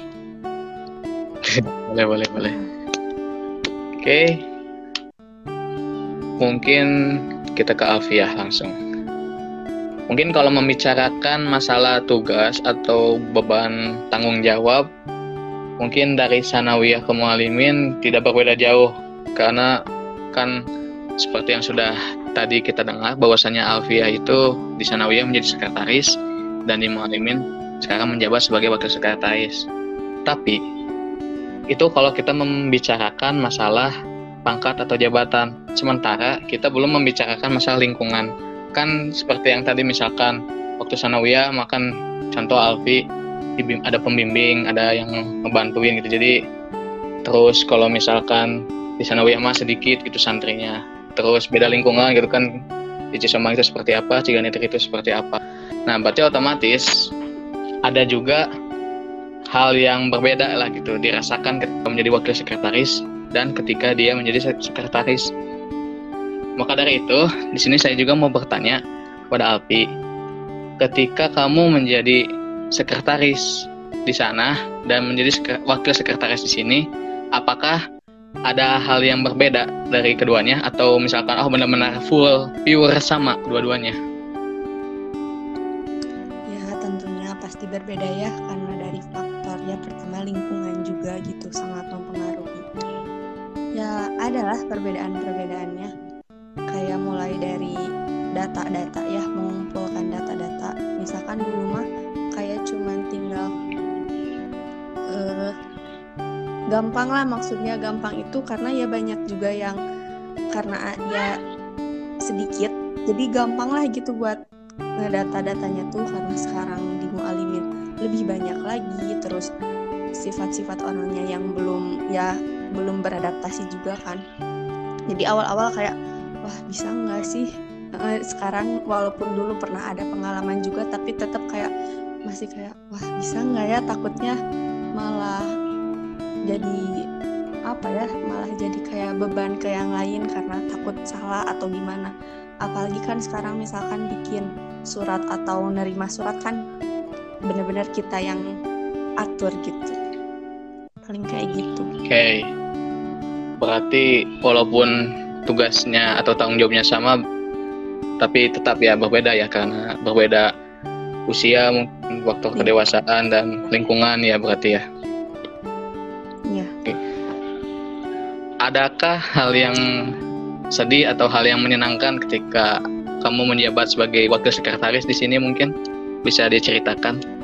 boleh, 1.93 2.05
boleh, 2.09 2.27
boleh. 2.33 2.53
Oke. 4.01 4.48
Mungkin 6.39 6.87
kita 7.53 7.75
ke 7.75 7.83
Alfiah 7.83 8.31
langsung. 8.33 8.71
Mungkin 10.09 10.33
kalau 10.33 10.49
membicarakan 10.49 11.45
masalah 11.45 12.01
tugas 12.07 12.57
atau 12.65 13.21
beban 13.35 13.93
tanggung 14.09 14.41
jawab, 14.41 14.89
mungkin 15.77 16.17
dari 16.17 16.41
sanawiyah 16.41 17.05
ke 17.05 17.11
mualimin 17.13 18.01
tidak 18.01 18.25
berbeda 18.25 18.57
jauh 18.57 18.89
karena 19.37 19.85
kan 20.33 20.65
seperti 21.19 21.53
yang 21.53 21.61
sudah 21.61 21.93
tadi 22.33 22.63
kita 22.63 22.81
dengar 22.81 23.19
bahwasanya 23.19 23.61
Alfiah 23.61 24.09
itu 24.09 24.57
di 24.79 24.87
sanawiyah 24.87 25.29
menjadi 25.29 25.59
sekretaris 25.59 26.15
dan 26.65 26.81
di 26.81 26.89
mualimin 26.89 27.43
sekarang 27.83 28.17
menjabat 28.17 28.41
sebagai 28.41 28.73
wakil 28.73 28.89
sekretaris. 28.89 29.69
Tapi 30.23 30.57
itu 31.69 31.85
kalau 31.93 32.09
kita 32.09 32.33
membicarakan 32.33 33.37
masalah 33.37 33.93
pangkat 34.41 34.79
atau 34.79 34.95
jabatan. 34.95 35.55
Sementara 35.75 36.39
kita 36.47 36.71
belum 36.71 36.99
membicarakan 36.99 37.59
masalah 37.59 37.79
lingkungan. 37.83 38.31
Kan 38.71 39.11
seperti 39.11 39.53
yang 39.53 39.65
tadi 39.65 39.81
misalkan 39.81 40.45
waktu 40.77 40.95
sanawiyah 40.95 41.51
makan 41.53 41.95
contoh 42.31 42.57
Alfi 42.57 43.05
ada 43.83 43.99
pembimbing, 43.99 44.71
ada 44.71 44.95
yang 44.95 45.11
ngebantuin 45.43 45.99
gitu. 45.99 46.15
Jadi 46.15 46.47
terus 47.27 47.67
kalau 47.67 47.91
misalkan 47.91 48.63
di 48.95 49.03
sanawiyah 49.03 49.39
mah 49.39 49.55
sedikit 49.55 50.03
gitu 50.03 50.19
santrinya. 50.19 50.83
Terus 51.15 51.51
beda 51.51 51.67
lingkungan 51.67 52.15
gitu 52.15 52.31
kan 52.31 52.63
di 53.09 53.17
Cisomang 53.17 53.57
itu 53.57 53.65
seperti 53.65 53.97
apa, 53.97 54.21
Ciganiter 54.21 54.61
itu 54.61 54.77
seperti 54.79 55.11
apa. 55.11 55.41
Nah, 55.83 55.97
berarti 55.97 56.21
otomatis 56.21 57.09
ada 57.81 58.05
juga 58.05 58.47
hal 59.49 59.73
yang 59.73 60.13
berbeda 60.13 60.45
lah 60.53 60.69
gitu 60.69 61.01
dirasakan 61.01 61.57
ketika 61.57 61.87
menjadi 61.89 62.09
wakil 62.13 62.33
sekretaris 62.37 63.01
dan 63.31 63.53
ketika 63.53 63.93
dia 63.93 64.13
menjadi 64.17 64.51
sek- 64.51 64.63
sekretaris. 64.71 65.33
Maka 66.59 66.75
dari 66.75 66.99
itu, 66.99 67.19
di 67.55 67.59
sini 67.59 67.79
saya 67.79 67.95
juga 67.95 68.17
mau 68.17 68.27
bertanya 68.27 68.83
kepada 69.29 69.55
Alpi, 69.57 69.87
ketika 70.81 71.31
kamu 71.31 71.79
menjadi 71.79 72.27
sekretaris 72.73 73.69
di 74.03 74.13
sana 74.15 74.57
dan 74.89 75.07
menjadi 75.07 75.59
wakil 75.63 75.93
sekretaris 75.93 76.43
di 76.43 76.51
sini, 76.51 76.79
apakah 77.31 77.87
ada 78.45 78.77
hal 78.77 79.01
yang 79.01 79.25
berbeda 79.25 79.65
dari 79.89 80.13
keduanya 80.13 80.61
atau 80.61 81.01
misalkan 81.01 81.35
oh 81.41 81.49
benar-benar 81.49 81.97
full 82.05 82.47
pure 82.63 82.97
sama 83.01 83.35
dua-duanya? 83.49 83.91
Ya 86.47 86.65
tentunya 86.77 87.33
pasti 87.41 87.65
berbeda 87.65 88.05
ya 88.05 88.29
karena 88.29 88.73
dari 88.77 89.01
faktor 89.09 89.57
ya 89.65 89.75
pertama 89.81 90.23
lingkungan 90.23 90.85
juga 90.85 91.17
gitu 91.25 91.49
sangat 91.49 91.89
mempengaruhi. 91.89 92.08
Ya 93.79 94.11
adalah 94.19 94.59
perbedaan-perbedaannya 94.67 95.89
kayak 96.67 96.99
mulai 96.99 97.31
dari 97.39 97.79
data-data 98.35 98.99
ya 99.07 99.23
mengumpulkan 99.23 100.11
data-data. 100.11 100.75
Misalkan 100.99 101.39
dulu 101.39 101.79
mah 101.79 101.87
kayak 102.35 102.67
cuman 102.67 103.07
tinggal 103.07 103.47
eh, 104.99 105.55
gampang 106.67 107.07
lah 107.07 107.23
maksudnya 107.23 107.79
gampang 107.79 108.19
itu 108.19 108.43
karena 108.43 108.67
ya 108.67 108.83
banyak 108.83 109.19
juga 109.31 109.47
yang 109.47 109.79
karena 110.51 110.75
ya 111.07 111.39
sedikit 112.19 112.75
jadi 113.07 113.31
gampang 113.31 113.71
lah 113.71 113.87
gitu 113.87 114.11
buat 114.11 114.43
ngedata-datanya 114.75 115.87
tuh 115.87 116.03
karena 116.03 116.35
sekarang 116.35 116.99
di 116.99 117.07
Mualimin 117.15 117.95
lebih 117.95 118.27
banyak 118.27 118.59
lagi 118.59 119.07
terus 119.23 119.55
sifat-sifat 120.11 120.83
orangnya 120.83 121.23
yang 121.31 121.55
belum 121.55 122.11
ya 122.11 122.35
belum 122.73 123.01
beradaptasi 123.05 123.69
juga 123.73 123.97
kan. 124.05 124.21
Jadi 125.09 125.25
awal-awal 125.25 125.73
kayak 125.73 125.95
wah 126.41 126.57
bisa 126.69 126.85
nggak 126.85 127.25
sih? 127.25 127.49
Sekarang 128.21 128.85
walaupun 128.85 129.33
dulu 129.33 129.57
pernah 129.57 129.89
ada 129.89 130.05
pengalaman 130.05 130.61
juga 130.61 130.85
tapi 130.87 131.17
tetap 131.17 131.41
kayak 131.49 131.73
masih 132.21 132.45
kayak 132.51 132.77
wah 132.93 133.05
bisa 133.17 133.41
nggak 133.41 133.65
ya? 133.65 133.79
Takutnya 133.85 134.33
malah 134.93 135.45
jadi 136.45 137.05
apa 137.65 137.87
ya 137.89 138.05
malah 138.25 138.49
jadi 138.57 138.79
kayak 138.85 139.13
beban 139.21 139.57
ke 139.57 139.69
yang 139.69 139.93
lain 139.93 140.25
karena 140.29 140.61
takut 140.69 140.95
salah 141.05 141.45
atau 141.49 141.65
gimana. 141.69 142.13
Apalagi 142.59 142.99
kan 143.07 143.17
sekarang 143.23 143.57
misalkan 143.57 144.09
bikin 144.09 144.45
surat 144.85 145.21
atau 145.27 145.69
nerima 145.69 146.05
surat 146.05 146.37
kan 146.43 146.79
bener-bener 147.39 147.87
kita 147.95 148.19
yang 148.19 148.39
atur 149.15 149.51
gitu. 149.63 149.93
Paling 151.07 151.23
kayak 151.25 151.55
gitu. 151.55 151.83
Oke. 152.03 152.58
Berarti 153.59 154.23
walaupun 154.39 155.13
tugasnya 155.43 156.19
atau 156.19 156.31
tanggung 156.35 156.59
jawabnya 156.59 156.83
sama 156.83 157.19
tapi 158.19 158.51
tetap 158.51 158.83
ya 158.83 158.99
berbeda 158.99 159.31
ya 159.31 159.47
karena 159.47 159.95
berbeda 160.03 160.51
usia, 161.31 161.71
mungkin 161.71 162.25
faktor 162.27 162.51
Iya. 162.51 162.59
kedewasaan 162.65 163.23
dan 163.31 163.45
lingkungan 163.71 164.19
ya 164.25 164.35
berarti 164.35 164.75
ya. 164.75 164.83
Iya. 166.43 166.67
Adakah 168.59 169.17
hal 169.23 169.55
yang 169.55 169.77
sedih 170.67 171.07
atau 171.15 171.31
hal 171.31 171.47
yang 171.47 171.63
menyenangkan 171.63 172.19
ketika 172.27 172.83
kamu 173.23 173.55
menjabat 173.55 173.87
sebagai 173.87 174.27
wakil 174.27 174.51
sekretaris 174.51 175.07
di 175.07 175.15
sini 175.15 175.39
mungkin 175.39 175.71
bisa 176.27 176.51
diceritakan? 176.51 177.38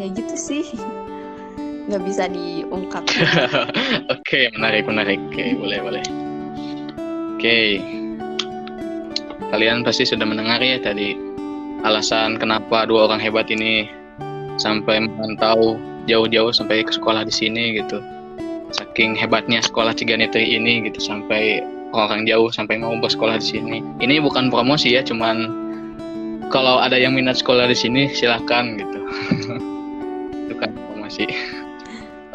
Ya 0.00 0.08
gitu 0.08 0.32
sih. 0.32 0.64
Nggak 1.92 2.02
bisa 2.08 2.24
diungkap. 2.32 3.04
Oke, 4.16 4.48
menarik, 4.56 4.88
menarik. 4.88 5.20
Oke, 5.28 5.52
boleh, 5.60 5.78
boleh. 5.84 6.04
Oke. 7.36 7.84
Kalian 9.52 9.84
pasti 9.84 10.08
sudah 10.08 10.24
mendengar 10.24 10.64
ya 10.64 10.80
tadi 10.80 11.12
alasan 11.84 12.40
kenapa 12.40 12.88
dua 12.88 13.12
orang 13.12 13.20
hebat 13.20 13.52
ini 13.52 13.92
sampai 14.56 15.04
memantau 15.04 15.76
jauh-jauh 16.08 16.48
sampai 16.48 16.80
ke 16.80 16.96
sekolah 16.96 17.28
di 17.28 17.34
sini 17.34 17.76
gitu. 17.76 18.00
Saking 18.72 19.12
hebatnya 19.20 19.60
sekolah 19.60 19.92
Ciganitri 19.92 20.48
ini 20.56 20.88
gitu 20.88 20.96
sampai 20.96 21.60
orang 21.92 22.24
jauh 22.24 22.48
sampai 22.48 22.80
mau 22.80 22.96
bersekolah 22.96 23.36
di 23.36 23.46
sini. 23.52 23.78
Ini 24.00 24.22
bukan 24.24 24.48
promosi 24.48 24.96
ya, 24.96 25.04
cuman 25.04 25.60
kalau 26.48 26.80
ada 26.80 26.96
yang 26.96 27.12
minat 27.12 27.36
sekolah 27.36 27.68
di 27.68 27.76
sini 27.76 28.08
silahkan 28.16 28.80
gitu. 28.80 28.98
Promosi. 31.10 31.26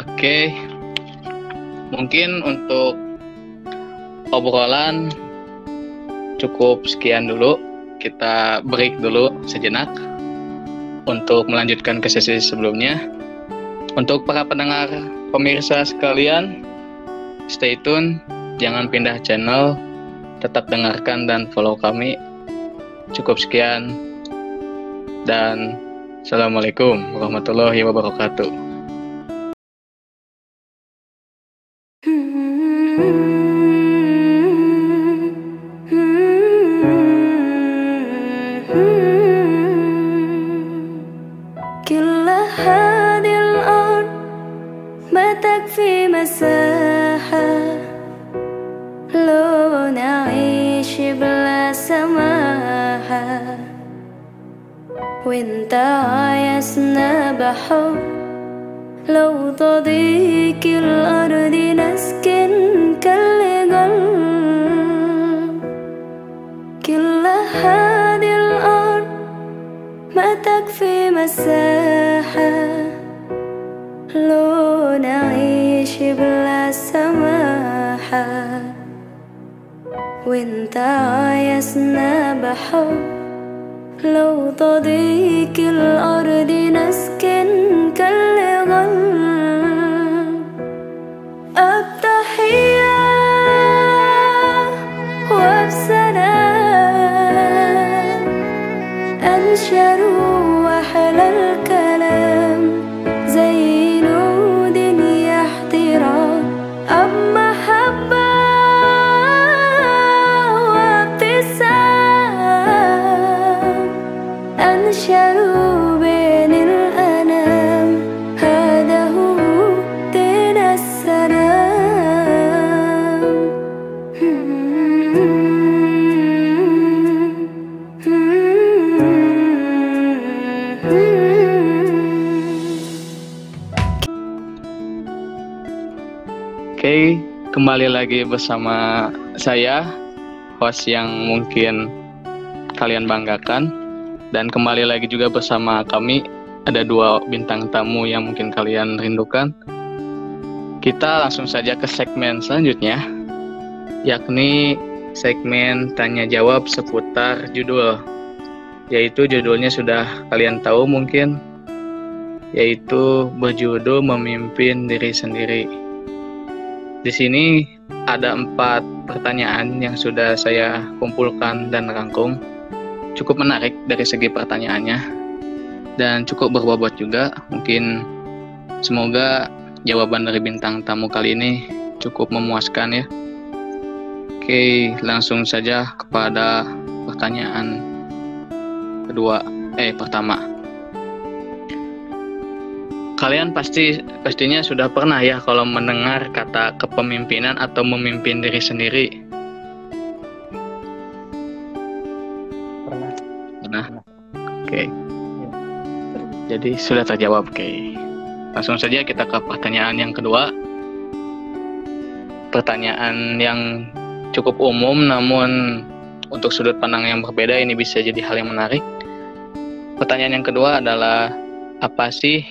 Oke, 0.03 0.51
mungkin 1.95 2.43
untuk 2.43 2.99
obrolan 4.35 5.15
cukup 6.43 6.83
sekian 6.83 7.31
dulu. 7.31 7.55
Kita 8.03 8.59
break 8.67 8.99
dulu 8.99 9.31
sejenak 9.47 9.87
untuk 11.07 11.47
melanjutkan 11.47 12.03
ke 12.03 12.11
sesi 12.11 12.35
sebelumnya. 12.43 12.99
Untuk 13.95 14.27
para 14.27 14.43
pendengar 14.43 14.91
pemirsa 15.31 15.87
sekalian, 15.87 16.67
stay 17.47 17.79
tune, 17.79 18.19
jangan 18.59 18.91
pindah 18.91 19.23
channel, 19.23 19.79
tetap 20.43 20.67
dengarkan 20.67 21.31
dan 21.31 21.47
follow 21.55 21.79
kami. 21.79 22.19
Cukup 23.15 23.39
sekian, 23.39 23.95
dan 25.23 25.79
Assalamualaikum 26.25 27.15
warahmatullahi 27.15 27.85
wabarakatuh. 27.85 28.64
كل 32.95 33.05
هذه 42.57 43.39
الأرض 43.39 44.09
ما 45.13 45.33
تكفي 45.33 46.07
مساحة. 46.07 47.59
لو 49.13 49.91
نعيش 49.93 50.97
بلا 51.01 51.73
سماحة. 51.73 53.57
وانت 55.25 55.73
عايزنا 55.73 57.31
بحب. 57.31 58.15
لو 59.09 59.51
تضيق 59.51 60.65
الأرض 60.65 61.74
ما 70.45 70.59
تكفي 70.59 71.09
مساحة 71.09 72.67
لو 74.15 74.97
نعيش 74.97 75.97
بلا 75.97 76.71
سماحة. 76.71 78.25
وإنت 80.27 80.77
عايزنا 80.77 82.33
بحب 82.33 83.15
لو 84.03 84.51
تضيق 84.51 85.59
الأرض 85.59 86.51
نسكن 86.51 87.47
كالغل 87.95 88.25
التحية 88.65 89.04
kembali 137.65 137.97
lagi 137.97 138.21
bersama 138.21 139.09
saya, 139.41 139.89
host 140.61 140.85
yang 140.85 141.25
mungkin 141.25 141.89
kalian 142.77 143.09
banggakan. 143.09 143.73
Dan 144.29 144.53
kembali 144.53 144.85
lagi 144.85 145.09
juga 145.09 145.33
bersama 145.33 145.81
kami, 145.81 146.21
ada 146.69 146.85
dua 146.85 147.25
bintang 147.25 147.65
tamu 147.73 148.05
yang 148.05 148.29
mungkin 148.29 148.53
kalian 148.53 149.01
rindukan. 149.01 149.49
Kita 150.77 151.25
langsung 151.25 151.49
saja 151.49 151.73
ke 151.73 151.89
segmen 151.89 152.37
selanjutnya, 152.37 153.01
yakni 154.05 154.77
segmen 155.17 155.89
tanya 155.97 156.29
jawab 156.29 156.69
seputar 156.69 157.49
judul. 157.49 157.97
Yaitu 158.93 159.25
judulnya 159.25 159.73
sudah 159.73 160.05
kalian 160.29 160.61
tahu 160.61 160.85
mungkin, 160.85 161.41
yaitu 162.53 163.25
berjudul 163.41 164.05
Memimpin 164.05 164.85
Diri 164.85 165.09
Sendiri. 165.09 165.84
Di 167.05 167.13
sini 167.13 167.61
ada 168.09 168.33
empat 168.33 168.81
pertanyaan 169.05 169.77
yang 169.77 169.93
sudah 169.93 170.33
saya 170.33 170.81
kumpulkan 170.97 171.69
dan 171.69 171.85
rangkum. 171.85 172.41
Cukup 173.13 173.37
menarik 173.37 173.77
dari 173.85 174.01
segi 174.01 174.25
pertanyaannya 174.25 174.97
dan 176.01 176.25
cukup 176.25 176.57
berbobot 176.57 176.97
juga. 176.97 177.29
Mungkin 177.53 178.01
semoga 178.81 179.53
jawaban 179.85 180.25
dari 180.25 180.41
bintang 180.41 180.81
tamu 180.81 181.05
kali 181.05 181.37
ini 181.37 181.69
cukup 182.01 182.33
memuaskan 182.33 182.97
ya. 182.97 183.05
Oke, 184.41 184.97
langsung 185.05 185.45
saja 185.45 185.85
kepada 186.01 186.65
pertanyaan 187.05 187.85
kedua. 189.05 189.45
Eh, 189.77 189.93
pertama. 189.93 190.54
Kalian 193.15 193.55
pasti 193.55 194.03
pastinya 194.27 194.59
sudah 194.59 194.91
pernah 194.91 195.23
ya 195.23 195.39
kalau 195.39 195.63
mendengar 195.63 196.27
kata 196.35 196.75
kepemimpinan 196.75 197.55
atau 197.55 197.79
memimpin 197.87 198.43
diri 198.43 198.59
sendiri. 198.59 199.07
pernah 202.83 203.11
Pernah? 203.63 203.85
Oke. 204.67 204.91
Jadi 206.51 206.75
sudah 206.75 207.07
terjawab, 207.07 207.49
oke. 207.49 207.69
Langsung 208.51 208.75
saja 208.75 209.01
kita 209.07 209.23
ke 209.23 209.37
pertanyaan 209.47 209.95
yang 209.95 210.11
kedua. 210.11 210.51
Pertanyaan 212.51 213.39
yang 213.39 213.87
cukup 214.35 214.59
umum 214.59 215.07
namun 215.07 215.81
untuk 216.35 216.51
sudut 216.51 216.75
pandang 216.83 217.07
yang 217.07 217.19
berbeda 217.23 217.55
ini 217.63 217.79
bisa 217.79 218.03
jadi 218.03 218.19
hal 218.19 218.43
yang 218.43 218.51
menarik. 218.51 218.83
Pertanyaan 219.95 220.43
yang 220.43 220.45
kedua 220.45 220.83
adalah 220.83 221.31
apa 221.79 222.11
sih 222.11 222.43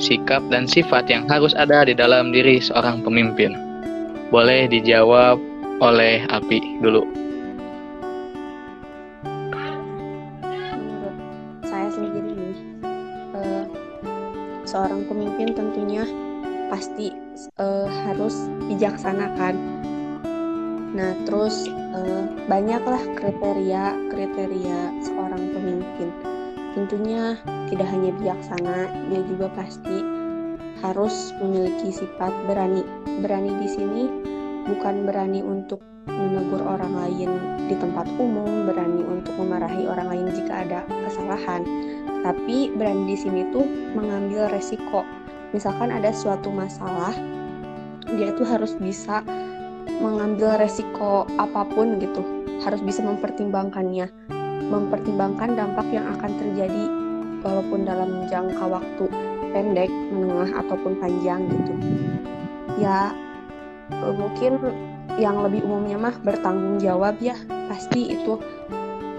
sikap 0.00 0.40
dan 0.48 0.64
sifat 0.64 1.10
yang 1.10 1.28
harus 1.28 1.52
ada 1.58 1.84
di 1.84 1.92
dalam 1.92 2.32
diri 2.32 2.62
seorang 2.62 3.04
pemimpin? 3.04 3.52
Boleh 4.32 4.70
dijawab 4.70 5.36
oleh 5.82 6.24
Api 6.30 6.80
dulu. 6.80 7.22
saya 11.72 11.88
sendiri 11.88 12.52
eh, 13.32 13.64
seorang 14.68 15.08
pemimpin 15.08 15.50
tentunya 15.56 16.04
pasti 16.70 17.10
eh, 17.58 17.88
harus 18.06 18.46
bijaksana 18.70 19.34
kan 19.40 19.56
nah 20.92 21.16
terus 21.24 21.66
eh, 21.72 22.24
banyaklah 22.46 23.00
kriteria-kriteria 23.16 24.80
seorang 25.00 25.42
pemimpin. 25.56 26.31
Tentunya 26.72 27.36
tidak 27.68 27.88
hanya 27.92 28.10
bijaksana, 28.16 28.88
dia 29.12 29.20
juga 29.28 29.52
pasti 29.52 30.00
harus 30.80 31.36
memiliki 31.38 31.92
sifat 31.92 32.32
berani. 32.48 32.82
Berani 33.20 33.52
di 33.60 33.68
sini 33.68 34.02
bukan 34.64 35.04
berani 35.04 35.44
untuk 35.44 35.84
menegur 36.08 36.64
orang 36.64 36.96
lain 36.96 37.30
di 37.68 37.76
tempat 37.78 38.08
umum, 38.18 38.66
berani 38.66 39.04
untuk 39.04 39.36
memarahi 39.38 39.84
orang 39.86 40.08
lain 40.10 40.26
jika 40.32 40.64
ada 40.64 40.80
kesalahan. 41.06 41.62
Tapi 42.24 42.72
berani 42.74 43.14
di 43.14 43.16
sini 43.20 43.52
tuh 43.52 43.66
mengambil 43.92 44.48
resiko. 44.48 45.04
Misalkan 45.52 45.92
ada 45.92 46.10
suatu 46.16 46.48
masalah, 46.48 47.12
dia 48.08 48.32
tuh 48.32 48.48
harus 48.48 48.72
bisa 48.80 49.20
mengambil 50.00 50.56
resiko 50.56 51.28
apa 51.36 51.68
pun 51.68 52.00
gitu, 52.00 52.24
harus 52.64 52.80
bisa 52.80 53.04
mempertimbangkannya, 53.04 54.08
mempertimbangkan 54.72 55.52
dampak 55.52 55.84
yang 55.92 56.08
akan 56.16 56.32
terjadi 56.40 56.84
walaupun 57.44 57.84
dalam 57.84 58.24
jangka 58.32 58.64
waktu 58.64 59.04
pendek, 59.52 59.92
menengah 59.92 60.64
ataupun 60.64 60.96
panjang 60.96 61.44
gitu. 61.52 61.72
Ya 62.80 63.12
eh, 63.92 64.14
mungkin 64.16 64.56
yang 65.20 65.44
lebih 65.44 65.60
umumnya 65.68 66.00
mah 66.00 66.16
bertanggung 66.24 66.80
jawab 66.80 67.20
ya 67.20 67.36
pasti 67.68 68.16
itu 68.16 68.40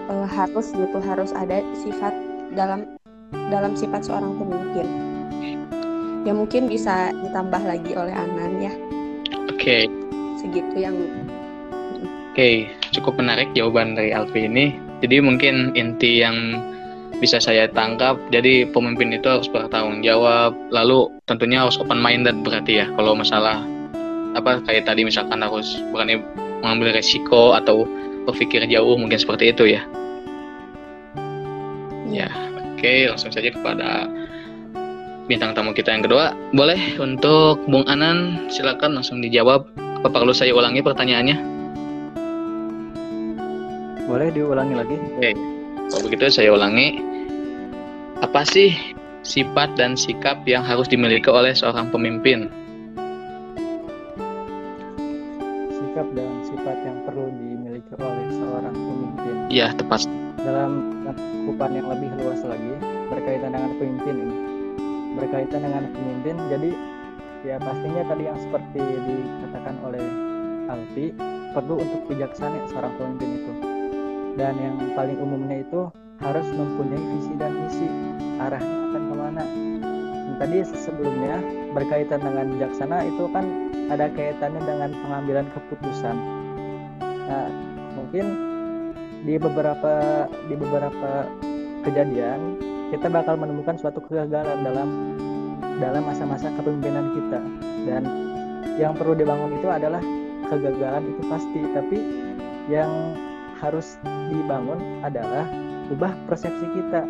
eh, 0.10 0.28
harus 0.28 0.74
gitu 0.74 0.98
harus 0.98 1.30
ada 1.38 1.62
sifat 1.78 2.18
dalam 2.58 2.98
dalam 3.54 3.78
sifat 3.78 4.10
seorang 4.10 4.34
pemimpin 4.42 4.88
ya 6.26 6.34
mungkin 6.34 6.66
bisa 6.66 7.14
ditambah 7.14 7.62
lagi 7.62 7.94
oleh 7.94 8.16
Anan 8.16 8.58
ya 8.58 8.74
Oke, 9.64 9.88
segitu 10.44 10.76
yang 10.76 10.92
oke, 12.36 12.50
cukup 12.92 13.16
menarik 13.16 13.48
jawaban 13.56 13.96
dari 13.96 14.12
Alfi 14.12 14.44
ini. 14.44 14.76
Jadi 15.04 15.20
mungkin 15.20 15.76
inti 15.76 16.24
yang 16.24 16.64
bisa 17.20 17.36
saya 17.44 17.68
tangkap, 17.68 18.16
jadi 18.32 18.68
pemimpin 18.72 19.12
itu 19.12 19.28
harus 19.28 19.52
bertanggung 19.52 20.00
jawab, 20.00 20.56
lalu 20.72 21.12
tentunya 21.28 21.60
harus 21.60 21.76
open 21.76 22.00
minded 22.00 22.40
berarti 22.40 22.84
ya. 22.84 22.88
Kalau 22.96 23.12
masalah 23.12 23.60
apa 24.34 24.64
kayak 24.64 24.88
tadi 24.88 25.04
misalkan 25.04 25.44
harus 25.44 25.76
berani 25.92 26.24
mengambil 26.64 26.96
resiko 26.96 27.52
atau 27.52 27.84
berpikir 28.24 28.64
jauh 28.72 28.96
mungkin 28.96 29.20
seperti 29.20 29.52
itu 29.52 29.76
ya. 29.76 29.84
Ya, 32.08 32.32
oke, 32.76 33.12
langsung 33.12 33.36
saja 33.36 33.52
kepada 33.52 34.08
bintang 35.28 35.52
tamu 35.52 35.76
kita 35.76 35.92
yang 35.92 36.04
kedua. 36.04 36.32
Boleh 36.56 36.80
untuk 37.00 37.60
Bung 37.68 37.84
Anan, 37.92 38.48
silakan 38.48 38.96
langsung 39.00 39.20
dijawab. 39.20 39.68
Apa 40.00 40.08
perlu 40.12 40.36
saya 40.36 40.52
ulangi 40.52 40.84
pertanyaannya? 40.84 41.63
Boleh 44.04 44.28
diulangi 44.36 44.76
lagi? 44.76 44.96
Oke, 45.00 45.32
kalau 45.88 46.02
begitu 46.04 46.28
saya 46.28 46.52
ulangi. 46.52 47.00
Apa 48.20 48.44
sih 48.44 48.76
sifat 49.24 49.76
dan 49.80 49.96
sikap 49.96 50.44
yang 50.44 50.64
harus 50.64 50.88
dimiliki 50.92 51.28
oleh 51.32 51.56
seorang 51.56 51.88
pemimpin? 51.92 52.52
Sikap 55.72 56.08
dan 56.16 56.32
sifat 56.44 56.78
yang 56.84 56.98
perlu 57.08 57.32
dimiliki 57.32 57.94
oleh 58.00 58.28
seorang 58.32 58.76
pemimpin. 58.76 59.36
Ya, 59.48 59.72
tepat. 59.72 60.08
Dalam 60.44 61.04
cakupan 61.08 61.72
yang 61.72 61.88
lebih 61.88 62.10
luas 62.20 62.44
lagi 62.44 62.76
berkaitan 63.08 63.56
dengan 63.56 63.72
pemimpin 63.80 64.16
ini. 64.20 64.38
Berkaitan 65.16 65.62
dengan 65.64 65.84
pemimpin, 65.96 66.36
jadi 66.52 66.72
ya 67.48 67.56
pastinya 67.60 68.04
tadi 68.08 68.24
yang 68.28 68.40
seperti 68.40 68.80
dikatakan 68.84 69.76
oleh 69.84 70.04
Alfi 70.68 71.12
perlu 71.56 71.76
untuk 71.80 72.02
bijaksana 72.12 72.68
seorang 72.72 72.92
pemimpin 73.00 73.30
itu. 73.40 73.73
Dan 74.34 74.54
yang 74.58 74.76
paling 74.98 75.18
umumnya 75.22 75.62
itu 75.62 75.90
harus 76.22 76.48
mempunyai 76.54 77.04
visi 77.18 77.34
dan 77.38 77.52
misi 77.54 77.88
arahnya 78.42 78.78
akan 78.90 79.02
ke 79.06 79.16
mana. 79.16 79.44
Dan 80.24 80.36
tadi 80.42 80.58
sebelumnya 80.74 81.36
berkaitan 81.74 82.20
dengan 82.22 82.46
bijaksana 82.58 82.98
itu 83.06 83.24
kan 83.30 83.46
ada 83.94 84.10
kaitannya 84.14 84.62
dengan 84.64 84.90
pengambilan 85.06 85.46
keputusan. 85.54 86.16
Nah, 87.04 87.50
mungkin 87.94 88.26
di 89.24 89.36
beberapa 89.40 90.26
di 90.52 90.56
beberapa 90.60 91.30
kejadian 91.88 92.60
kita 92.92 93.08
bakal 93.10 93.40
menemukan 93.40 93.80
suatu 93.80 94.04
kegagalan 94.04 94.62
dalam 94.62 94.90
dalam 95.80 96.04
masa-masa 96.06 96.52
kepemimpinan 96.60 97.16
kita 97.18 97.40
dan 97.88 98.04
yang 98.78 98.94
perlu 98.94 99.16
dibangun 99.16 99.58
itu 99.58 99.68
adalah 99.72 100.04
kegagalan 100.52 101.04
itu 101.08 101.22
pasti 101.32 101.62
tapi 101.74 101.98
yang 102.68 102.92
harus 103.64 103.96
dibangun 104.28 104.78
adalah 105.08 105.48
ubah 105.88 106.12
persepsi 106.28 106.68
kita. 106.76 107.08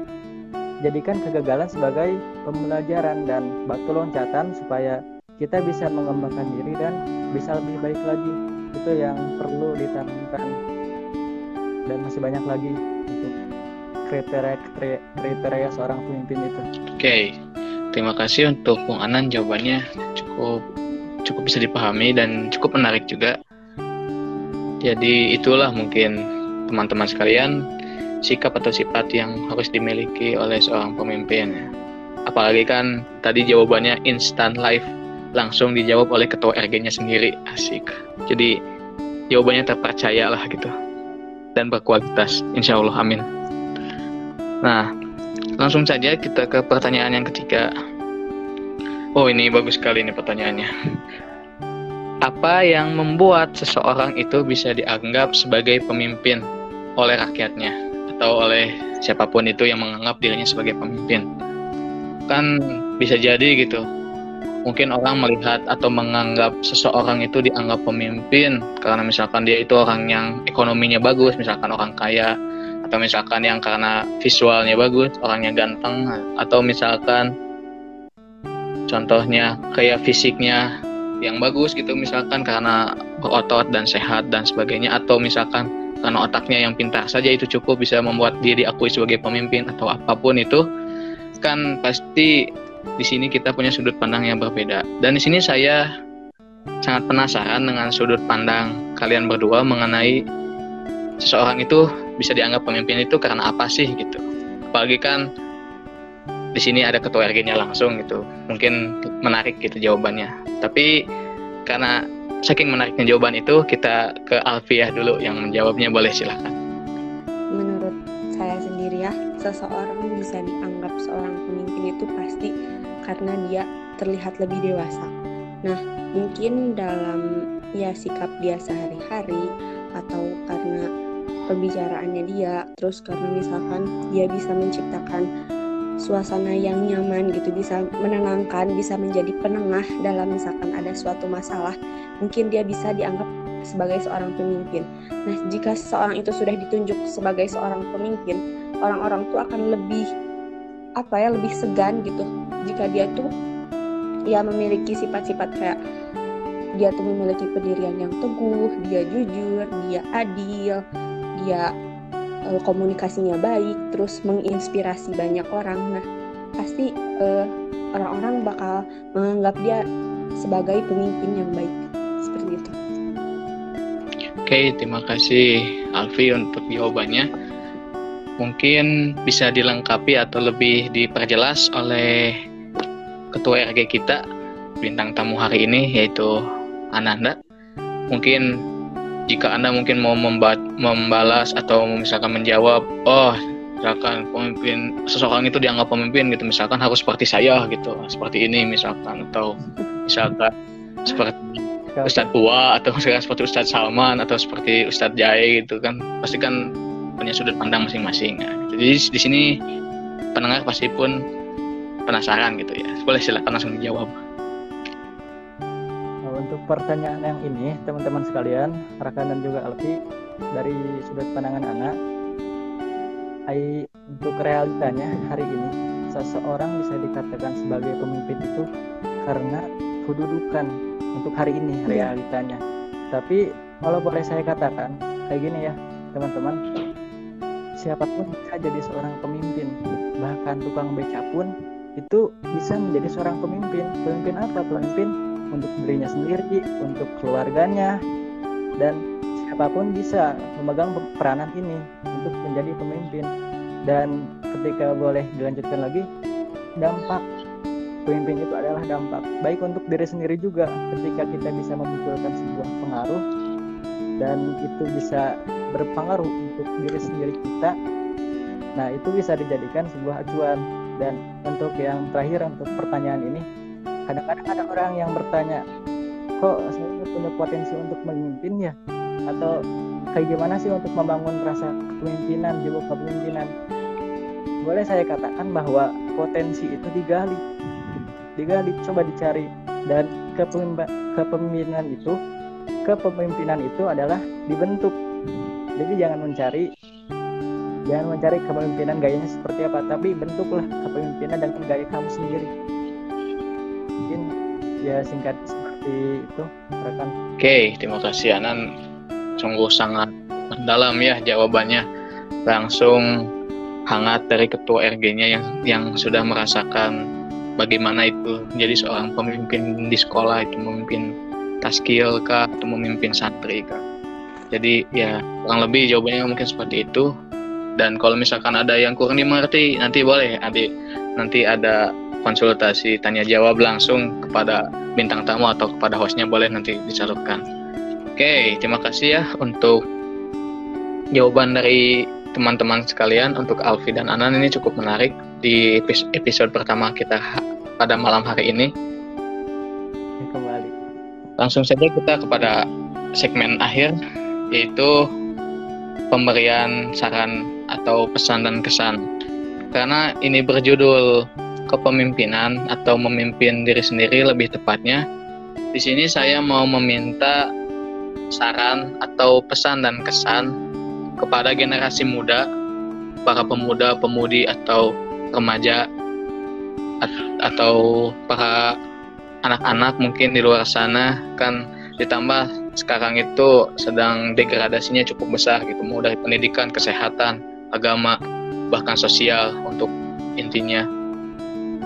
Jadikan 0.85 1.17
kegagalan 1.25 1.65
sebagai 1.65 2.13
pembelajaran 2.45 3.25
dan 3.25 3.65
batu 3.65 3.89
loncatan 3.89 4.53
supaya 4.53 5.01
kita 5.41 5.63
bisa 5.65 5.89
mengembangkan 5.89 6.45
diri 6.59 6.73
dan 6.77 6.93
bisa 7.33 7.57
lebih 7.57 7.81
baik 7.81 8.01
lagi. 8.05 8.33
Itu 8.73 8.91
yang 8.93 9.17
perlu 9.41 9.73
ditanamkan. 9.73 10.45
Dan 11.83 11.97
masih 12.05 12.21
banyak 12.21 12.43
lagi 12.45 12.71
untuk 13.09 13.33
kriteria 14.11 14.57
kriteria 15.17 15.69
seorang 15.73 15.99
pemimpin 16.05 16.37
itu. 16.47 16.61
Oke, 16.95 17.17
terima 17.95 18.13
kasih 18.13 18.53
untuk 18.53 18.77
Bung 18.85 19.01
Anan 19.01 19.33
jawabannya 19.33 19.83
cukup 20.15 20.61
cukup 21.23 21.41
bisa 21.47 21.59
dipahami 21.63 22.11
dan 22.11 22.51
cukup 22.51 22.75
menarik 22.75 23.07
juga. 23.07 23.39
Jadi 24.83 25.31
itulah 25.31 25.71
mungkin 25.71 26.42
teman-teman 26.69 27.07
sekalian 27.07 27.51
sikap 28.23 28.55
atau 28.55 28.71
sifat 28.71 29.11
yang 29.11 29.35
harus 29.51 29.67
dimiliki 29.67 30.39
oleh 30.39 30.57
seorang 30.63 30.95
pemimpin. 30.95 31.69
Apalagi 32.23 32.63
kan 32.63 33.03
tadi 33.19 33.43
jawabannya 33.43 33.99
instant 34.07 34.55
live 34.55 34.85
langsung 35.35 35.75
dijawab 35.75 36.07
oleh 36.13 36.29
ketua 36.29 36.55
RG-nya 36.55 36.93
sendiri 36.93 37.35
asik. 37.51 37.91
Jadi 38.31 38.63
jawabannya 39.27 39.67
terpercaya 39.67 40.31
lah 40.31 40.47
gitu 40.47 40.71
dan 41.53 41.67
berkualitas. 41.67 42.41
Insya 42.55 42.79
Allah 42.79 42.95
amin. 42.95 43.21
Nah, 44.63 44.95
langsung 45.59 45.83
saja 45.83 46.15
kita 46.15 46.47
ke 46.47 46.63
pertanyaan 46.63 47.19
yang 47.19 47.25
ketiga. 47.27 47.75
Oh 49.13 49.29
ini 49.29 49.51
bagus 49.51 49.77
sekali 49.77 50.01
nih 50.01 50.15
pertanyaannya. 50.15 50.69
Apa 52.23 52.63
yang 52.63 52.95
membuat 52.95 53.51
seseorang 53.51 54.15
itu 54.15 54.47
bisa 54.47 54.71
dianggap 54.71 55.35
sebagai 55.35 55.83
pemimpin 55.83 56.39
oleh 56.95 57.19
rakyatnya 57.19 57.75
atau 58.15 58.47
oleh 58.47 58.71
siapa 59.03 59.27
pun 59.27 59.43
itu 59.43 59.67
yang 59.67 59.83
menganggap 59.83 60.23
dirinya 60.23 60.47
sebagai 60.47 60.71
pemimpin? 60.79 61.27
Kan 62.31 62.63
bisa 62.95 63.19
jadi 63.19 63.59
gitu. 63.59 63.83
Mungkin 64.63 64.95
orang 64.95 65.19
melihat 65.19 65.67
atau 65.67 65.91
menganggap 65.91 66.55
seseorang 66.63 67.19
itu 67.27 67.43
dianggap 67.43 67.83
pemimpin 67.83 68.63
karena 68.79 69.03
misalkan 69.03 69.43
dia 69.43 69.59
itu 69.59 69.75
orang 69.75 70.07
yang 70.07 70.39
ekonominya 70.47 71.03
bagus, 71.03 71.35
misalkan 71.35 71.75
orang 71.75 71.91
kaya, 71.91 72.39
atau 72.87 73.03
misalkan 73.03 73.43
yang 73.43 73.59
karena 73.59 74.07
visualnya 74.23 74.79
bagus, 74.79 75.11
orangnya 75.19 75.51
ganteng, 75.51 76.07
atau 76.39 76.63
misalkan 76.63 77.35
contohnya 78.87 79.59
kayak 79.75 79.99
fisiknya 80.07 80.79
yang 81.23 81.39
bagus 81.39 81.71
gitu 81.71 81.95
misalkan 81.95 82.43
karena 82.43 82.91
berotot 83.23 83.71
dan 83.71 83.87
sehat 83.87 84.27
dan 84.27 84.43
sebagainya 84.43 84.91
atau 84.99 85.15
misalkan 85.15 85.71
karena 86.03 86.27
otaknya 86.27 86.67
yang 86.67 86.75
pintar 86.75 87.07
saja 87.07 87.31
itu 87.31 87.47
cukup 87.47 87.79
bisa 87.79 88.03
membuat 88.03 88.35
dia 88.43 88.59
diakui 88.59 88.91
sebagai 88.91 89.23
pemimpin 89.23 89.71
atau 89.71 89.87
apa 89.95 90.11
pun 90.19 90.35
itu 90.35 90.67
kan 91.39 91.79
pasti 91.79 92.51
di 92.99 93.05
sini 93.07 93.31
kita 93.31 93.55
punya 93.55 93.71
sudut 93.71 93.95
pandang 93.95 94.27
yang 94.27 94.43
berbeda. 94.43 94.83
Dan 94.99 95.15
di 95.15 95.21
sini 95.23 95.39
saya 95.39 95.87
sangat 96.83 97.07
penasaran 97.07 97.63
dengan 97.63 97.87
sudut 97.95 98.19
pandang 98.27 98.75
kalian 98.99 99.31
berdua 99.31 99.63
mengenai 99.63 100.27
seseorang 101.23 101.63
itu 101.63 101.87
bisa 102.19 102.35
dianggap 102.35 102.67
pemimpin 102.67 102.99
itu 102.99 103.15
karena 103.15 103.55
apa 103.55 103.71
sih 103.71 103.87
gitu. 103.87 104.19
Apalagi 104.71 104.99
kan 104.99 105.31
di 106.51 106.59
sini 106.59 106.83
ada 106.83 106.99
ketua 106.99 107.31
RG-nya 107.31 107.55
langsung 107.55 108.03
gitu. 108.03 108.27
Mungkin 108.51 108.99
menarik 109.23 109.55
gitu 109.63 109.79
jawabannya 109.79 110.42
tapi 110.63 111.03
karena 111.67 112.07
saking 112.39 112.71
menariknya 112.71 113.11
jawaban 113.11 113.35
itu 113.35 113.67
kita 113.67 114.15
ke 114.23 114.39
Alfiah 114.47 114.87
dulu 114.95 115.19
yang 115.19 115.35
menjawabnya 115.35 115.91
boleh 115.91 116.11
silahkan 116.15 116.55
menurut 117.51 117.95
saya 118.31 118.57
sendiri 118.63 119.03
ya 119.03 119.11
seseorang 119.43 120.03
bisa 120.23 120.39
dianggap 120.39 120.93
seorang 121.03 121.35
pemimpin 121.35 121.83
itu 121.91 122.05
pasti 122.15 122.49
karena 123.03 123.35
dia 123.51 123.63
terlihat 123.99 124.39
lebih 124.39 124.55
dewasa. 124.63 125.03
Nah 125.67 125.79
mungkin 126.15 126.79
dalam 126.79 127.19
ya 127.75 127.91
sikap 127.91 128.31
dia 128.39 128.55
sehari-hari 128.55 129.51
atau 129.91 130.31
karena 130.47 130.87
pembicaraannya 131.51 132.23
dia 132.31 132.63
terus 132.79 133.03
karena 133.03 133.35
misalkan 133.35 133.83
dia 134.15 134.31
bisa 134.31 134.55
menciptakan 134.55 135.23
suasana 136.03 136.51
yang 136.51 136.83
nyaman 136.83 137.31
gitu 137.31 137.55
bisa 137.55 137.87
menenangkan 137.95 138.75
bisa 138.75 138.99
menjadi 138.99 139.31
penengah 139.39 139.87
dalam 140.03 140.35
misalkan 140.35 140.75
ada 140.75 140.91
suatu 140.91 141.31
masalah 141.31 141.71
mungkin 142.19 142.51
dia 142.51 142.67
bisa 142.67 142.91
dianggap 142.91 143.25
sebagai 143.63 144.03
seorang 144.03 144.35
pemimpin. 144.35 144.83
Nah, 145.07 145.39
jika 145.47 145.71
seseorang 145.71 146.19
itu 146.19 146.35
sudah 146.35 146.51
ditunjuk 146.67 146.99
sebagai 147.07 147.47
seorang 147.47 147.79
pemimpin, 147.95 148.67
orang-orang 148.83 149.23
tuh 149.31 149.39
akan 149.39 149.71
lebih 149.71 150.03
apa 150.99 151.15
ya, 151.15 151.31
lebih 151.31 151.49
segan 151.55 152.03
gitu 152.03 152.27
jika 152.67 152.85
dia 152.91 153.07
tuh 153.17 153.31
ya 154.27 154.43
memiliki 154.43 154.93
sifat-sifat 154.93 155.49
kayak 155.57 155.79
dia 156.77 156.89
tuh 156.93 157.05
memiliki 157.05 157.47
pendirian 157.53 157.95
yang 158.01 158.13
teguh, 158.17 158.71
dia 158.89 159.01
jujur, 159.07 159.65
dia 159.87 160.01
adil, 160.11 160.83
dia 161.45 161.71
eh, 162.43 162.61
komunikasinya 162.61 163.39
baik, 163.39 163.95
terus 163.95 164.19
menginspirasi 164.27 165.15
banyak 165.15 165.47
orang. 165.49 165.79
Nah, 165.97 166.05
pasti 166.53 166.91
eh, 166.95 167.45
orang-orang 167.93 168.43
bakal 168.43 168.85
menganggap 169.13 169.55
dia 169.63 169.79
sebagai 170.37 170.81
pemimpin 170.89 171.31
yang 171.37 171.51
baik. 171.53 171.73
Seperti 172.23 172.51
itu. 172.57 172.71
Oke, 174.43 174.59
terima 174.75 175.01
kasih 175.05 175.63
Alfi 175.93 176.33
untuk 176.33 176.63
jawabannya. 176.67 177.29
Mungkin 178.41 179.13
bisa 179.29 179.53
dilengkapi 179.53 180.17
atau 180.17 180.41
lebih 180.41 180.89
diperjelas 180.89 181.69
oleh 181.77 182.33
ketua 183.29 183.69
RG 183.69 183.93
kita 183.93 184.25
bintang 184.81 185.13
tamu 185.13 185.37
hari 185.37 185.69
ini 185.69 185.85
yaitu 185.93 186.41
Ananda. 186.89 187.37
Mungkin 188.09 188.72
jika 189.31 189.51
Anda 189.55 189.71
mungkin 189.71 190.03
mau 190.03 190.15
memba- 190.17 190.59
membalas 190.75 191.55
atau 191.55 191.87
misalkan 191.87 192.35
menjawab, 192.35 192.83
oh 193.07 193.35
misalkan 193.79 194.27
pemimpin 194.31 194.95
seseorang 195.07 195.43
itu 195.43 195.59
dianggap 195.59 195.91
pemimpin 195.91 196.31
gitu 196.31 196.47
misalkan 196.47 196.79
harus 196.79 197.03
seperti 197.03 197.27
saya 197.27 197.67
gitu 197.67 197.91
seperti 198.07 198.47
ini 198.47 198.63
misalkan 198.63 199.27
atau 199.27 199.59
misalkan 200.07 200.55
seperti 201.03 201.35
Ustadz 201.99 202.31
Tua 202.31 202.79
atau 202.79 202.93
misalkan 202.95 203.19
seperti 203.19 203.41
Ustadz 203.43 203.75
Salman 203.75 204.23
atau 204.23 204.39
seperti 204.39 204.87
Ustadz 204.87 205.19
Jai 205.19 205.59
gitu 205.59 205.83
kan 205.83 205.99
pasti 206.23 206.39
kan 206.39 206.71
punya 207.19 207.35
sudut 207.35 207.59
pandang 207.59 207.83
masing-masing 207.83 208.39
nah, 208.39 208.55
gitu. 208.71 208.79
jadi 208.79 208.95
di 209.11 209.19
sini 209.19 209.41
pendengar 210.31 210.63
pasti 210.63 210.87
pun 210.87 211.21
penasaran 212.03 212.59
gitu 212.59 212.73
ya. 212.75 212.87
Boleh 213.07 213.21
silakan 213.21 213.55
langsung 213.55 213.79
dijawab 213.79 214.09
pertanyaan 216.65 217.21
yang 217.21 217.39
ini, 217.43 217.75
teman-teman 217.83 218.23
sekalian, 218.23 218.69
Rakan 218.99 219.31
dan 219.35 219.39
juga 219.43 219.59
Alfi, 219.67 219.99
dari 220.55 220.75
sudut 221.07 221.27
pandangan 221.35 221.63
anak, 221.63 221.95
ai, 223.47 223.83
untuk 224.07 224.35
realitanya 224.39 225.09
hari 225.27 225.43
ini, 225.43 225.69
seseorang 226.11 226.83
bisa 226.83 226.95
dikatakan 226.99 227.51
sebagai 227.59 227.93
pemimpin 227.99 228.37
itu 228.39 228.63
karena 229.27 229.61
kedudukan 230.07 230.65
untuk 231.01 231.33
hari 231.35 231.55
ini 231.55 231.83
Iya. 231.83 232.15
realitanya. 232.15 232.57
Tapi 233.11 233.53
kalau 233.83 233.99
boleh 234.01 234.23
saya 234.25 234.41
katakan, 234.41 234.95
kayak 235.29 235.41
gini 235.43 235.59
ya, 235.69 235.73
teman-teman, 236.15 236.55
siapa 237.77 238.05
pun 238.07 238.31
bisa 238.31 238.55
jadi 238.57 238.79
seorang 238.87 239.13
pemimpin, 239.19 239.67
bahkan 240.17 240.57
tukang 240.63 240.95
beca 240.95 241.19
pun 241.35 241.51
itu 241.93 242.33
bisa 242.41 242.73
menjadi 242.73 243.09
seorang 243.19 243.37
pemimpin. 243.37 243.85
Pemimpin 244.01 244.35
apa? 244.41 244.59
Pemimpin 244.65 245.07
untuk 245.53 245.69
dirinya 245.85 246.09
sendiri, 246.09 246.59
untuk 246.81 247.05
keluarganya, 247.21 248.01
dan 248.81 249.21
siapa 249.45 249.69
pun 249.69 249.93
bisa 249.93 250.33
memegang 250.57 250.97
peranan 251.21 251.53
ini 251.53 251.77
untuk 252.03 252.33
menjadi 252.33 252.71
pemimpin. 252.75 253.25
Dan 253.83 254.25
ketika 254.41 254.97
boleh 254.97 255.27
dilanjutkan 255.37 255.79
lagi, 255.85 256.01
dampak 256.81 257.21
pemimpin 258.03 258.41
itu 258.41 258.53
adalah 258.55 258.81
dampak 258.83 259.21
baik 259.45 259.59
untuk 259.61 259.83
diri 259.87 260.07
sendiri 260.07 260.35
juga 260.39 260.67
ketika 260.91 261.23
kita 261.29 261.49
bisa 261.53 261.73
memunculkan 261.77 262.31
sebuah 262.33 262.67
pengaruh 262.83 263.23
dan 264.17 264.37
itu 264.61 264.83
bisa 264.97 265.35
berpengaruh 265.73 266.25
untuk 266.27 266.67
diri 266.85 266.99
sendiri 267.01 267.33
kita. 267.41 267.71
Nah, 268.73 268.87
itu 268.93 269.09
bisa 269.13 269.37
dijadikan 269.37 269.85
sebuah 269.89 270.25
acuan. 270.25 270.59
Dan 271.01 271.17
untuk 271.41 271.73
yang 271.81 272.13
terakhir 272.13 272.45
untuk 272.45 272.69
pertanyaan 272.77 273.21
ini, 273.33 273.41
kadang-kadang 274.05 274.45
ada 274.47 274.63
orang 274.67 274.91
yang 274.99 275.09
bertanya 275.15 275.61
kok 276.43 276.59
saya 276.75 276.87
punya 277.07 277.31
potensi 277.39 277.73
untuk 277.75 277.99
memimpin 278.03 278.53
ya? 278.59 278.73
Atau 279.23 279.63
kayak 280.11 280.27
gimana 280.27 280.55
sih 280.59 280.69
untuk 280.71 280.91
membangun 280.91 281.39
rasa 281.47 281.71
kepemimpinan 281.71 282.59
jiwa 282.67 282.79
kepemimpinan? 282.91 283.47
Boleh 284.63 284.83
saya 284.83 285.03
katakan 285.07 285.51
bahwa 285.55 285.91
potensi 286.19 286.67
itu 286.67 286.87
digali. 286.91 287.35
Digali 288.35 288.71
coba 288.83 289.07
dicari. 289.07 289.47
Dan 289.83 290.07
kepemimpinan 291.15 291.91
itu 291.91 292.15
kepemimpinan 292.87 293.59
itu 293.63 293.83
adalah 293.87 294.19
dibentuk. 294.47 294.91
Jadi 295.79 295.93
jangan 295.99 296.19
mencari 296.27 296.75
jangan 297.83 298.15
mencari 298.15 298.37
kepemimpinan 298.47 298.97
gayanya 299.03 299.27
seperti 299.27 299.67
apa 299.67 299.83
tapi 299.91 300.15
bentuklah 300.15 300.63
kepemimpinan 300.63 301.37
dengan 301.43 301.63
gaya 301.67 301.85
kamu 301.91 302.07
sendiri 302.07 302.47
ya 304.83 304.99
singkat 305.01 305.35
seperti 305.47 306.19
itu 306.19 306.43
rekan 306.69 307.09
Oke, 307.33 307.75
terima 307.81 307.99
kasih 307.99 308.37
Anan. 308.37 308.77
Sungguh 309.41 309.67
sangat 309.67 310.07
mendalam 310.53 311.01
ya 311.01 311.17
jawabannya. 311.23 311.81
Langsung 312.45 313.27
hangat 313.89 314.27
dari 314.31 314.47
ketua 314.47 314.95
RG-nya 314.95 315.27
yang 315.39 315.45
yang 315.65 315.83
sudah 315.97 316.23
merasakan 316.23 317.03
bagaimana 317.59 318.07
itu 318.07 318.45
menjadi 318.53 318.85
seorang 318.85 319.17
pemimpin 319.17 319.91
di 319.91 319.97
sekolah 319.97 320.45
itu 320.45 320.55
memimpin 320.55 321.15
taskil 321.59 322.21
kah 322.23 322.47
atau 322.47 322.67
memimpin 322.67 323.11
santri 323.11 323.65
kah. 323.65 323.81
Jadi 324.53 324.85
ya 324.93 325.19
kurang 325.43 325.65
lebih 325.65 325.89
jawabannya 325.89 326.37
mungkin 326.37 326.47
seperti 326.47 326.85
itu. 326.85 327.11
Dan 327.73 327.97
kalau 327.97 328.13
misalkan 328.13 328.53
ada 328.53 328.77
yang 328.77 328.93
kurang 328.93 329.17
dimengerti 329.17 329.81
nanti 329.81 330.05
boleh 330.05 330.37
adik 330.45 330.69
nanti 331.17 331.41
ada 331.41 331.89
konsultasi 332.23 332.97
tanya 333.03 333.21
jawab 333.27 333.59
langsung 333.59 334.23
kepada 334.23 334.71
bintang 334.95 335.27
tamu 335.27 335.51
atau 335.51 335.69
kepada 335.77 335.99
hostnya 335.99 336.23
boleh 336.25 336.47
nanti 336.47 336.79
disalurkan. 336.87 337.43
Oke, 338.09 338.57
terima 338.57 338.79
kasih 338.79 339.07
ya 339.19 339.23
untuk 339.41 339.83
jawaban 341.11 341.53
dari 341.53 342.07
teman-teman 342.33 342.81
sekalian 342.87 343.37
untuk 343.37 343.61
Alfi 343.61 343.93
dan 343.93 344.09
Anan 344.09 344.33
ini 344.33 344.49
cukup 344.49 344.73
menarik 344.73 345.13
di 345.43 345.77
epis- 345.77 346.07
episode 346.17 346.49
pertama 346.49 346.89
kita 346.95 347.21
pada 347.77 347.93
malam 347.93 348.25
hari 348.25 348.49
ini. 348.49 348.73
Kembali 350.33 350.69
Langsung 351.37 351.61
saja 351.61 351.85
kita 351.89 352.21
kepada 352.25 352.65
segmen 353.13 353.61
akhir 353.61 353.93
yaitu 354.49 355.09
pemberian 356.09 356.93
saran 356.93 357.45
atau 357.69 358.05
pesan 358.09 358.45
dan 358.45 358.61
kesan. 358.61 359.01
Karena 359.73 360.13
ini 360.21 360.45
berjudul 360.45 361.25
kepemimpinan 361.73 362.69
atau 362.69 362.93
memimpin 362.93 363.65
diri 363.65 363.81
sendiri 363.81 364.21
lebih 364.21 364.53
tepatnya. 364.53 365.09
Di 365.73 365.81
sini 365.81 366.05
saya 366.05 366.37
mau 366.37 366.69
meminta 366.69 367.49
saran 368.29 369.01
atau 369.01 369.41
pesan 369.41 369.81
dan 369.81 370.05
kesan 370.05 370.53
kepada 371.17 371.57
generasi 371.57 372.05
muda, 372.05 372.45
para 373.25 373.41
pemuda, 373.41 373.97
pemudi 373.97 374.45
atau 374.45 374.93
remaja 375.33 375.89
at- 377.01 377.33
atau 377.41 378.09
para 378.29 378.77
anak-anak 379.41 379.97
mungkin 379.97 380.37
di 380.37 380.45
luar 380.45 380.63
sana 380.63 381.19
kan 381.35 381.65
ditambah 381.97 382.73
sekarang 382.73 383.21
itu 383.21 383.69
sedang 383.77 384.33
degradasinya 384.33 385.05
cukup 385.05 385.37
besar 385.37 385.61
gitu 385.65 385.81
mau 385.85 386.01
dari 386.01 386.17
pendidikan, 386.17 386.73
kesehatan, 386.73 387.41
agama, 387.69 388.17
bahkan 388.73 388.97
sosial 388.97 389.53
untuk 389.65 389.89
intinya 390.33 391.02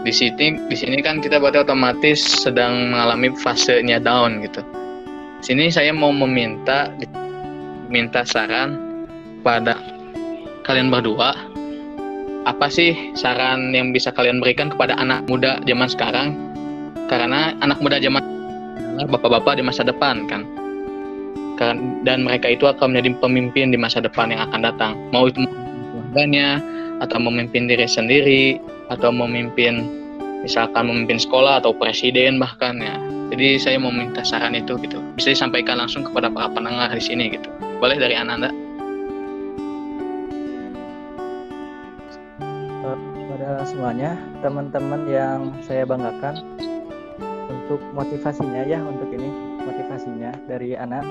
di 0.07 0.15
sini 0.15 0.55
di 0.71 0.75
sini 0.79 1.03
kan 1.03 1.19
kita 1.19 1.35
berarti 1.35 1.67
otomatis 1.67 2.23
sedang 2.23 2.95
mengalami 2.95 3.35
fasenya 3.43 3.99
down 3.99 4.39
gitu. 4.39 4.63
Sini 5.43 5.67
saya 5.67 5.91
mau 5.91 6.15
meminta 6.15 6.95
minta 7.91 8.23
saran 8.23 9.03
pada 9.43 9.75
kalian 10.63 10.87
berdua. 10.87 11.35
Apa 12.47 12.71
sih 12.71 12.95
saran 13.19 13.75
yang 13.75 13.91
bisa 13.91 14.08
kalian 14.15 14.39
berikan 14.39 14.71
kepada 14.71 14.95
anak 14.95 15.27
muda 15.27 15.60
zaman 15.67 15.91
sekarang? 15.91 16.27
Karena 17.12 17.51
anak 17.60 17.83
muda 17.83 17.99
zaman 17.99 18.23
bapak-bapak 19.12 19.60
di 19.60 19.63
masa 19.67 19.83
depan 19.83 20.23
kan? 20.31 20.47
Kan- 21.60 22.08
dan 22.08 22.23
mereka 22.23 22.47
itu 22.47 22.63
akan 22.63 22.95
menjadi 22.95 23.12
pemimpin 23.19 23.75
di 23.75 23.77
masa 23.77 23.99
depan 23.99 24.31
yang 24.31 24.47
akan 24.47 24.63
datang. 24.63 24.95
Mau 25.12 25.27
itu 25.27 25.43
keluarganya 25.43 26.63
atau 27.03 27.19
memimpin 27.19 27.67
diri 27.67 27.83
sendiri 27.83 28.63
atau 28.87 29.12
memimpin 29.12 29.96
misalkan 30.48 30.87
memimpin 30.87 31.19
sekolah 31.19 31.60
atau 31.60 31.75
presiden 31.75 32.39
bahkan 32.39 32.79
ya. 32.79 32.95
Jadi 33.35 33.60
saya 33.60 33.75
mau 33.75 33.91
minta 33.91 34.23
saran 34.23 34.56
itu 34.56 34.79
gitu. 34.79 35.04
Bisa 35.19 35.35
disampaikan 35.35 35.75
langsung 35.75 36.08
kepada 36.08 36.31
para 36.31 36.48
pendengar 36.48 36.87
di 36.95 37.04
sini 37.04 37.35
gitu. 37.35 37.52
Boleh 37.83 38.00
dari 38.00 38.15
Ananda? 38.15 38.48
Kepada 42.39 43.67
semuanya 43.67 44.15
teman-teman 44.39 45.02
yang 45.12 45.52
saya 45.67 45.83
banggakan 45.83 46.39
untuk 47.52 47.83
motivasinya 47.91 48.63
ya 48.63 48.79
untuk 48.79 49.12
ini 49.12 49.27
motivasinya 49.67 50.31
dari 50.48 50.79
anak. 50.79 51.04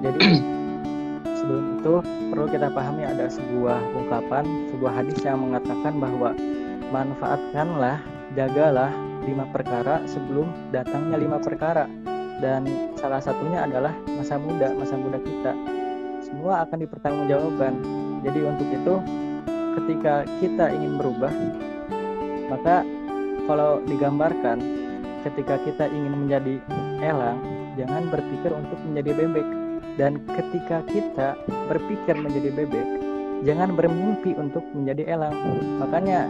Jadi 0.00 0.40
sebelum 1.36 1.64
itu 1.84 1.94
perlu 2.32 2.48
kita 2.48 2.72
pahami 2.72 3.04
ada 3.04 3.28
sebuah 3.28 3.76
ungkapan, 3.92 4.48
sebuah 4.72 4.92
hadis 5.04 5.20
yang 5.20 5.44
mengatakan 5.44 6.00
bahwa 6.00 6.32
manfaatkanlah, 6.92 8.00
jagalah 8.34 8.90
lima 9.22 9.46
perkara 9.50 10.02
sebelum 10.08 10.50
datangnya 10.74 11.16
lima 11.20 11.38
perkara. 11.38 11.86
Dan 12.42 12.66
salah 12.98 13.22
satunya 13.22 13.62
adalah 13.62 13.94
masa 14.18 14.34
muda, 14.34 14.74
masa 14.74 14.98
muda 14.98 15.18
kita. 15.22 15.52
Semua 16.26 16.66
akan 16.66 16.78
dipertanggungjawabkan. 16.82 17.72
Jadi 18.26 18.40
untuk 18.42 18.68
itu 18.72 18.94
ketika 19.78 20.26
kita 20.42 20.64
ingin 20.74 20.98
berubah, 20.98 21.30
maka 22.50 22.82
kalau 23.46 23.78
digambarkan 23.86 24.58
ketika 25.22 25.54
kita 25.62 25.86
ingin 25.86 26.26
menjadi 26.26 26.54
elang, 26.98 27.38
jangan 27.78 28.10
berpikir 28.10 28.50
untuk 28.50 28.78
menjadi 28.90 29.10
bebek. 29.22 29.48
Dan 30.00 30.18
ketika 30.24 30.80
kita 30.88 31.28
berpikir 31.68 32.16
menjadi 32.16 32.50
bebek, 32.58 32.86
jangan 33.44 33.76
bermimpi 33.76 34.34
untuk 34.34 34.64
menjadi 34.72 35.14
elang. 35.14 35.36
Makanya 35.78 36.26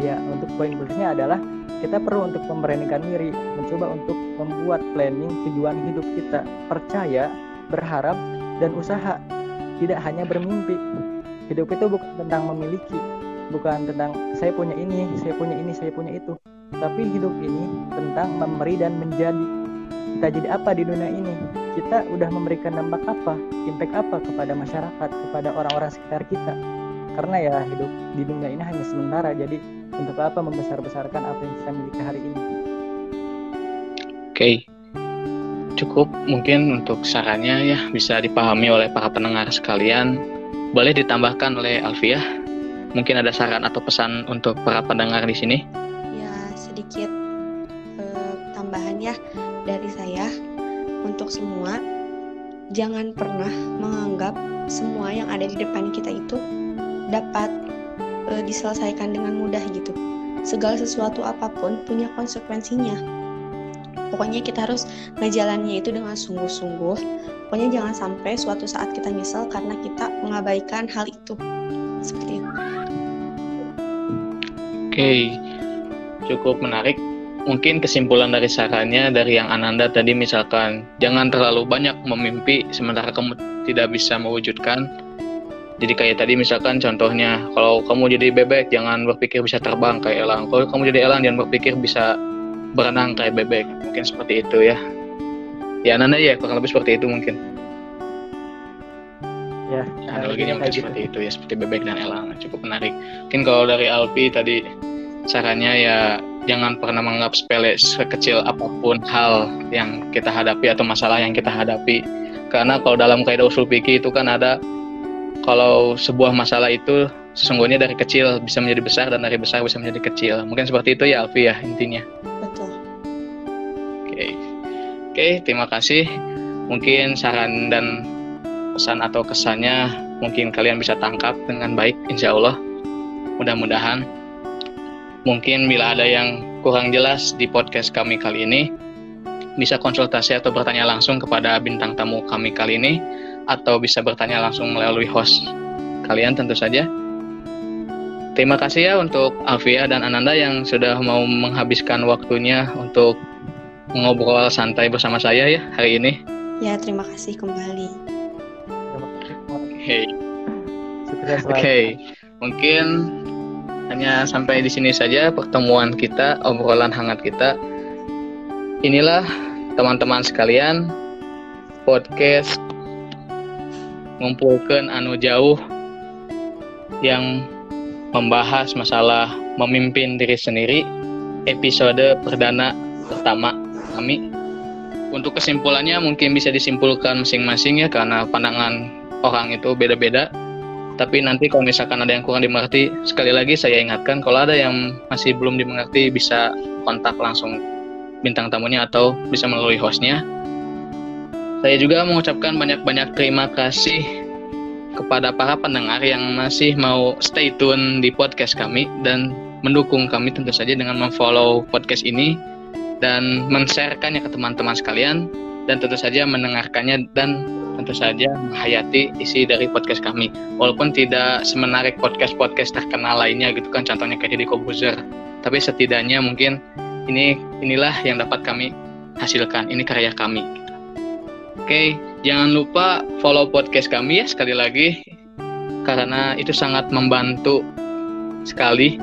ya 0.00 0.16
untuk 0.32 0.48
poin 0.56 0.72
khususnya 0.78 1.12
adalah 1.12 1.40
kita 1.82 1.98
perlu 1.98 2.30
untuk 2.30 2.46
memberanikan 2.46 3.02
diri, 3.02 3.34
mencoba 3.34 3.90
untuk 3.90 4.14
membuat 4.38 4.80
planning 4.94 5.34
tujuan 5.50 5.76
hidup 5.90 6.06
kita, 6.14 6.40
percaya, 6.70 7.26
berharap, 7.74 8.14
dan 8.62 8.70
usaha. 8.78 9.18
Tidak 9.82 9.98
hanya 9.98 10.22
bermimpi. 10.22 10.78
Hidup 11.50 11.74
itu 11.74 11.90
bukan 11.90 12.22
tentang 12.22 12.46
memiliki, 12.54 12.94
bukan 13.50 13.90
tentang 13.90 14.14
saya 14.38 14.54
punya 14.54 14.78
ini, 14.78 15.10
saya 15.18 15.34
punya 15.34 15.58
ini, 15.58 15.74
saya 15.74 15.90
punya 15.90 16.14
itu. 16.14 16.38
Tapi 16.70 17.02
hidup 17.02 17.34
ini 17.42 17.90
tentang 17.90 18.38
memberi 18.38 18.78
dan 18.78 19.02
menjadi. 19.02 19.46
Kita 19.90 20.28
jadi 20.38 20.48
apa 20.54 20.70
di 20.78 20.86
dunia 20.86 21.10
ini? 21.10 21.34
Kita 21.74 22.06
udah 22.14 22.30
memberikan 22.30 22.78
dampak 22.78 23.02
apa, 23.10 23.34
impact 23.66 23.94
apa 23.96 24.16
kepada 24.22 24.54
masyarakat, 24.54 25.10
kepada 25.10 25.50
orang-orang 25.50 25.90
sekitar 25.90 26.22
kita. 26.30 26.54
Karena 27.18 27.36
ya 27.42 27.56
hidup 27.66 27.90
di 28.14 28.22
dunia 28.22 28.48
ini 28.54 28.62
hanya 28.62 28.84
sementara, 28.86 29.34
jadi 29.34 29.81
untuk 29.96 30.16
apa 30.18 30.40
membesar-besarkan 30.40 31.22
apa 31.22 31.40
yang 31.40 31.54
kita 31.60 31.70
miliki 31.70 32.00
hari 32.00 32.20
ini? 32.20 32.40
Oke. 34.32 34.50
Cukup 35.76 36.08
mungkin 36.28 36.82
untuk 36.82 37.02
sarannya 37.02 37.74
ya 37.74 37.78
bisa 37.90 38.20
dipahami 38.20 38.68
oleh 38.68 38.88
para 38.92 39.08
pendengar 39.08 39.48
sekalian. 39.48 40.20
Boleh 40.72 40.92
ditambahkan 40.96 41.56
oleh 41.56 41.80
Alfiah? 41.84 42.22
Mungkin 42.92 43.20
ada 43.20 43.32
saran 43.32 43.64
atau 43.64 43.80
pesan 43.80 44.28
untuk 44.28 44.56
para 44.68 44.84
pendengar 44.84 45.24
di 45.24 45.32
sini? 45.32 45.64
Ya, 46.16 46.34
sedikit 46.56 47.08
eh, 48.00 48.34
tambahan 48.52 49.00
ya 49.00 49.16
dari 49.64 49.88
saya 49.88 50.28
untuk 51.04 51.32
semua. 51.32 51.80
Jangan 52.72 53.12
pernah 53.12 53.52
menganggap 53.80 54.32
semua 54.68 55.12
yang 55.12 55.28
ada 55.28 55.44
di 55.44 55.56
depan 55.60 55.92
kita 55.92 56.08
itu 56.08 56.40
dapat 57.12 57.52
eh, 58.30 58.42
diselesaikan 58.44 59.16
dengan 59.16 59.38
mudah 59.38 59.62
gitu. 59.72 59.90
Segala 60.42 60.78
sesuatu 60.78 61.22
apa 61.22 61.50
pun 61.50 61.82
punya 61.86 62.10
konsekuensinya. 62.18 63.22
Pokoknya 64.12 64.44
kita 64.44 64.68
harus 64.68 64.84
ngejalannya 65.16 65.80
itu 65.80 65.88
dengan 65.88 66.12
sungguh-sungguh. 66.12 66.98
Pokoknya 67.48 67.68
jangan 67.72 67.94
sampai 67.96 68.36
suatu 68.36 68.68
saat 68.68 68.92
kita 68.92 69.08
nyesel 69.08 69.48
karena 69.48 69.72
kita 69.80 70.12
mengabaikan 70.20 70.84
hal 70.92 71.08
itu. 71.08 71.32
Seperti 72.04 72.44
itu. 72.44 72.50
Oke, 74.92 75.12
cukup 76.28 76.60
menarik. 76.60 77.00
Mungkin 77.42 77.82
kesimpulan 77.82 78.30
dari 78.30 78.46
sarannya 78.46 79.10
dari 79.10 79.34
yang 79.34 79.50
Ananda 79.50 79.90
tadi 79.90 80.14
misalkan 80.14 80.86
jangan 81.02 81.26
terlalu 81.26 81.66
banyak 81.66 81.96
memimpi 82.06 82.62
sementara 82.70 83.10
kamu 83.10 83.34
tidak 83.66 83.90
bisa 83.90 84.14
mewujudkan. 84.14 85.01
Jadi 85.82 85.98
kayak 85.98 86.22
tadi 86.22 86.38
misalkan 86.38 86.78
contohnya 86.78 87.42
kalau 87.58 87.82
kamu 87.82 88.14
jadi 88.14 88.30
bebek 88.30 88.70
jangan 88.70 89.02
berpikir 89.02 89.42
bisa 89.42 89.58
terbang 89.58 89.98
kayak 89.98 90.30
elang. 90.30 90.46
Kalau 90.46 90.62
kamu 90.70 90.94
jadi 90.94 91.10
elang 91.10 91.26
jangan 91.26 91.42
berpikir 91.42 91.74
bisa 91.74 92.14
berenang 92.78 93.18
kayak 93.18 93.34
bebek. 93.34 93.66
Mungkin 93.82 94.06
seperti 94.06 94.46
itu 94.46 94.62
ya. 94.62 94.78
Ya 95.82 95.98
Ananda 95.98 96.22
ya 96.22 96.38
kurang 96.38 96.62
lebih 96.62 96.70
seperti 96.70 97.02
itu 97.02 97.10
mungkin. 97.10 97.34
Ya, 99.74 99.82
Analoginya 100.06 100.62
mungkin 100.62 100.70
gitu. 100.70 100.86
seperti 100.86 101.00
itu 101.10 101.18
ya 101.18 101.30
seperti 101.34 101.54
bebek 101.58 101.82
dan 101.82 101.98
elang. 101.98 102.30
Cukup 102.38 102.62
menarik. 102.62 102.94
Mungkin 103.26 103.42
kalau 103.42 103.66
dari 103.66 103.90
Alpi 103.90 104.30
tadi 104.30 104.62
sarannya 105.26 105.72
ya 105.82 105.98
jangan 106.46 106.78
pernah 106.78 107.02
menganggap 107.02 107.34
sepele 107.34 107.74
sekecil 107.74 108.38
apa 108.46 108.70
pun 108.78 109.02
hal 109.10 109.50
yang 109.74 110.06
kita 110.14 110.30
hadapi 110.30 110.70
atau 110.70 110.86
masalah 110.86 111.18
yang 111.18 111.34
kita 111.34 111.50
hadapi. 111.50 112.06
Karena 112.54 112.78
kalau 112.78 112.94
dalam 112.94 113.26
kaidah 113.26 113.50
usul 113.50 113.66
fikih 113.66 113.98
itu 113.98 114.14
kan 114.14 114.30
ada 114.30 114.62
kalau 115.42 115.98
sebuah 115.98 116.30
masalah 116.34 116.70
itu 116.70 117.10
sesungguhnya 117.34 117.80
dari 117.80 117.96
kecil 117.98 118.38
bisa 118.42 118.62
menjadi 118.62 118.82
besar 118.82 119.06
dan 119.10 119.26
dari 119.26 119.36
besar 119.36 119.62
bisa 119.66 119.78
menjadi 119.80 120.00
kecil. 120.12 120.34
Mungkin 120.46 120.68
seperti 120.70 120.94
itu 120.94 121.04
ya 121.10 121.26
Alfi 121.26 121.50
ya 121.50 121.54
intinya. 121.60 122.02
Betul. 122.22 122.70
Oke. 124.06 124.26
Oke, 125.12 125.28
terima 125.44 125.66
kasih. 125.68 126.06
Mungkin 126.70 127.18
saran 127.18 127.68
dan 127.68 128.06
pesan 128.72 129.04
atau 129.04 129.20
kesannya 129.20 129.92
mungkin 130.22 130.54
kalian 130.54 130.80
bisa 130.80 130.96
tangkap 130.96 131.34
dengan 131.44 131.74
baik 131.76 131.98
insya 132.08 132.32
Allah. 132.32 132.56
Mudah-mudahan. 133.36 134.06
Mungkin 135.22 135.70
bila 135.70 135.94
ada 135.94 136.02
yang 136.02 136.42
kurang 136.66 136.90
jelas 136.90 137.34
di 137.38 137.46
podcast 137.46 137.94
kami 137.94 138.18
kali 138.18 138.42
ini, 138.42 138.70
bisa 139.54 139.78
konsultasi 139.78 140.38
atau 140.38 140.50
bertanya 140.50 140.82
langsung 140.82 141.22
kepada 141.22 141.62
bintang 141.62 141.94
tamu 141.94 142.26
kami 142.26 142.50
kali 142.50 142.78
ini, 142.78 142.98
atau 143.50 143.78
bisa 143.78 144.02
bertanya 144.04 144.42
langsung 144.42 144.74
melalui 144.74 145.06
host 145.06 145.46
kalian 146.06 146.34
tentu 146.34 146.54
saja. 146.54 146.86
Terima 148.32 148.56
kasih 148.56 148.82
ya 148.88 148.94
untuk 148.96 149.36
Alfia 149.44 149.84
dan 149.84 150.00
Ananda 150.00 150.32
yang 150.32 150.64
sudah 150.64 150.96
mau 151.04 151.20
menghabiskan 151.28 152.08
waktunya 152.08 152.64
untuk 152.80 153.20
ngobrol 153.92 154.48
santai 154.48 154.88
bersama 154.88 155.20
saya 155.20 155.52
ya 155.52 155.60
hari 155.76 156.00
ini. 156.00 156.24
Ya, 156.64 156.80
terima 156.80 157.04
kasih 157.04 157.36
kembali. 157.36 157.92
Oke, 159.52 159.98
Sukses 161.10 161.44
oke. 161.44 161.60
selalu. 161.60 162.08
Mungkin 162.40 162.84
hanya 163.92 164.24
sampai 164.24 164.64
di 164.64 164.70
sini 164.72 164.96
saja 164.96 165.28
pertemuan 165.28 165.92
kita, 165.92 166.40
obrolan 166.46 166.94
hangat 166.94 167.20
kita. 167.20 167.60
Inilah 168.80 169.28
teman-teman 169.76 170.24
sekalian 170.24 170.88
podcast 171.84 172.56
ngumpulkan 174.22 174.86
anu 174.86 175.18
jauh 175.18 175.58
yang 177.02 177.42
membahas 178.14 178.78
masalah 178.78 179.34
memimpin 179.58 180.16
diri 180.16 180.38
sendiri 180.38 180.86
episode 181.50 182.14
perdana 182.22 182.70
pertama. 183.10 183.50
Kami 183.98 184.30
untuk 185.12 185.36
kesimpulannya 185.36 186.00
mungkin 186.00 186.32
bisa 186.32 186.48
disimpulkan 186.48 187.26
masing-masing 187.26 187.84
ya 187.84 187.88
karena 187.90 188.24
pandangan 188.24 188.88
orang 189.26 189.52
itu 189.52 189.74
beda-beda. 189.74 190.30
Tapi 190.96 191.24
nanti 191.24 191.48
kalau 191.48 191.66
misalkan 191.66 192.04
ada 192.04 192.12
yang 192.14 192.22
kurang 192.22 192.44
dimengerti 192.44 192.92
sekali 193.02 193.32
lagi 193.32 193.58
saya 193.58 193.80
ingatkan 193.80 194.22
kalau 194.22 194.44
ada 194.44 194.54
yang 194.54 194.94
masih 195.08 195.34
belum 195.34 195.58
dimengerti 195.58 196.12
bisa 196.12 196.52
kontak 196.84 197.16
langsung 197.16 197.58
bintang 198.22 198.52
tamunya 198.52 198.86
atau 198.86 199.16
bisa 199.32 199.50
melalui 199.50 199.80
hostnya 199.80 200.22
saya 201.62 201.78
juga 201.78 202.02
mengucapkan 202.02 202.58
banyak-banyak 202.58 203.14
terima 203.14 203.46
kasih 203.54 204.02
kepada 204.98 205.30
para 205.30 205.54
pendengar 205.54 206.02
yang 206.02 206.34
masih 206.34 206.74
mau 206.74 207.14
stay 207.22 207.54
tune 207.54 208.02
di 208.02 208.10
podcast 208.10 208.58
kami 208.58 208.90
dan 209.06 209.30
mendukung 209.62 210.10
kami 210.10 210.34
tentu 210.34 210.50
saja 210.50 210.74
dengan 210.74 210.98
memfollow 210.98 211.62
podcast 211.70 212.02
ini 212.02 212.34
dan 212.98 213.46
men-sharekannya 213.46 214.26
ke 214.26 214.30
teman-teman 214.34 214.74
sekalian 214.74 215.30
dan 215.70 215.78
tentu 215.78 215.94
saja 215.94 216.26
mendengarkannya 216.26 217.06
dan 217.14 217.46
tentu 217.78 217.94
saja 217.94 218.26
menghayati 218.34 219.14
isi 219.22 219.46
dari 219.46 219.70
podcast 219.70 220.02
kami 220.02 220.34
walaupun 220.58 220.90
tidak 220.90 221.46
semenarik 221.46 221.94
podcast-podcast 222.02 222.74
terkenal 222.74 223.22
lainnya 223.22 223.54
gitu 223.54 223.70
kan 223.70 223.86
contohnya 223.86 224.18
kayak 224.18 224.34
Deddy 224.34 224.50
Kobuzer 224.50 224.98
tapi 225.46 225.62
setidaknya 225.62 226.18
mungkin 226.18 226.58
ini 227.06 227.38
inilah 227.62 227.94
yang 228.02 228.18
dapat 228.18 228.42
kami 228.42 228.74
hasilkan 229.18 229.70
ini 229.70 229.82
karya 229.82 230.14
kami. 230.14 230.61
Oke 231.62 231.94
jangan 232.26 232.50
lupa 232.50 233.06
follow 233.22 233.46
podcast 233.46 233.86
kami 233.86 234.18
ya 234.18 234.26
sekali 234.26 234.50
lagi 234.50 234.98
karena 235.86 236.34
itu 236.34 236.50
sangat 236.50 236.90
membantu 236.90 237.62
sekali 238.42 238.98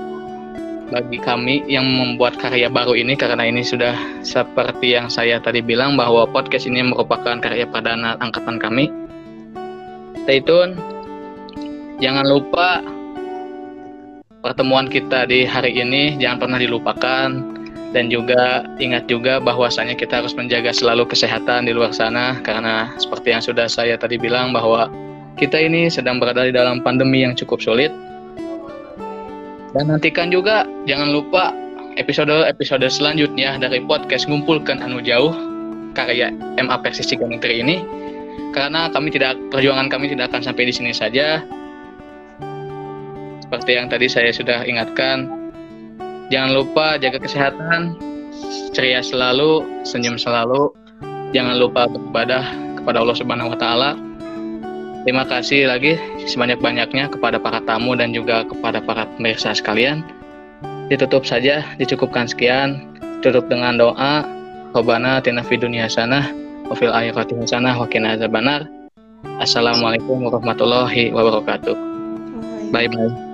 bagi 0.92 1.22
kami 1.24 1.64
yang 1.72 1.88
membuat 1.88 2.36
karya 2.36 2.68
baru 2.68 3.00
ini 3.00 3.16
karena 3.16 3.48
ini 3.48 3.64
sudah 3.64 3.96
seperti 4.28 4.92
yang 4.98 5.08
saya 5.08 5.40
tadi 5.40 5.64
bilang 5.64 5.96
bahwa 5.96 6.28
podcast 6.28 6.68
ini 6.68 6.84
merupakan 6.84 7.40
karya 7.40 7.70
perdana 7.70 8.18
angkatan 8.18 8.58
kami. 8.58 8.90
Stay 10.26 10.42
tune. 10.42 10.74
Jangan 12.02 12.26
lupa 12.26 12.82
pertemuan 14.42 14.90
kita 14.90 15.30
di 15.30 15.46
hari 15.46 15.78
ini 15.78 16.18
jangan 16.18 16.42
pernah 16.42 16.58
dilupakan 16.58 17.59
dan 17.90 18.14
juga 18.14 18.70
ingat 18.78 19.10
juga 19.10 19.42
bahwasanya 19.42 19.98
kita 19.98 20.22
harus 20.22 20.38
menjaga 20.38 20.70
selalu 20.70 21.10
kesehatan 21.10 21.66
di 21.66 21.74
luar 21.74 21.90
sana 21.90 22.38
karena 22.46 22.94
seperti 23.02 23.34
yang 23.34 23.42
sudah 23.42 23.66
saya 23.66 23.98
tadi 23.98 24.22
bilang 24.22 24.54
bahwa 24.54 24.94
kita 25.42 25.58
ini 25.58 25.90
sedang 25.90 26.22
berada 26.22 26.46
di 26.46 26.54
dalam 26.54 26.84
pandemi 26.86 27.26
yang 27.26 27.34
cukup 27.34 27.64
sulit. 27.64 27.90
Dan 29.74 29.90
nantikan 29.90 30.34
juga 30.34 30.66
jangan 30.90 31.14
lupa 31.14 31.54
episode-episode 31.98 32.86
selanjutnya 32.90 33.58
dari 33.58 33.82
podcast 33.86 34.26
Ngumpulkan 34.26 34.82
Anu 34.82 35.02
Jauh 35.02 35.34
karya 35.94 36.34
MA 36.58 36.78
Persis 36.82 37.10
Ciganitri 37.10 37.62
ini 37.62 37.82
karena 38.54 38.90
kami 38.90 39.14
tidak 39.14 39.38
perjuangan 39.54 39.90
kami 39.90 40.10
tidak 40.10 40.34
akan 40.34 40.42
sampai 40.42 40.70
di 40.70 40.74
sini 40.74 40.92
saja. 40.94 41.42
Seperti 43.46 43.72
yang 43.78 43.90
tadi 43.90 44.06
saya 44.06 44.30
sudah 44.30 44.62
ingatkan, 44.62 45.39
jangan 46.30 46.56
lupa 46.56 46.96
jaga 47.02 47.18
kesehatan, 47.22 47.98
ceria 48.74 49.02
selalu, 49.02 49.66
senyum 49.84 50.16
selalu, 50.16 50.72
jangan 51.36 51.58
lupa 51.58 51.90
beribadah 51.90 52.46
kepada 52.80 52.98
Allah 53.02 53.18
Subhanahu 53.18 53.54
wa 53.54 53.60
taala. 53.60 53.92
Terima 55.04 55.26
kasih 55.26 55.66
lagi 55.66 55.98
sebanyak-banyaknya 56.28 57.10
kepada 57.10 57.40
para 57.42 57.64
tamu 57.64 57.96
dan 57.98 58.14
juga 58.14 58.46
kepada 58.46 58.84
para 58.84 59.08
pemirsa 59.18 59.56
sekalian. 59.56 60.06
Ditutup 60.92 61.24
saja, 61.24 61.64
dicukupkan 61.78 62.28
sekian. 62.28 62.86
Tutup 63.20 63.48
dengan 63.48 63.80
doa. 63.80 64.26
Rabbana 64.70 65.18
tina 65.24 65.42
fid 65.42 65.66
dunya 65.66 65.90
hasanah 65.90 66.30
wa 66.70 66.78
fil 66.78 66.94
akhirati 66.94 67.34
hasanah 67.42 67.74
wa 67.80 67.90
qina 67.90 68.20
azabannar. 68.20 68.70
Assalamualaikum 69.42 70.30
warahmatullahi 70.30 71.10
wabarakatuh. 71.10 71.76
Bye 72.70 72.86
bye. 72.92 73.29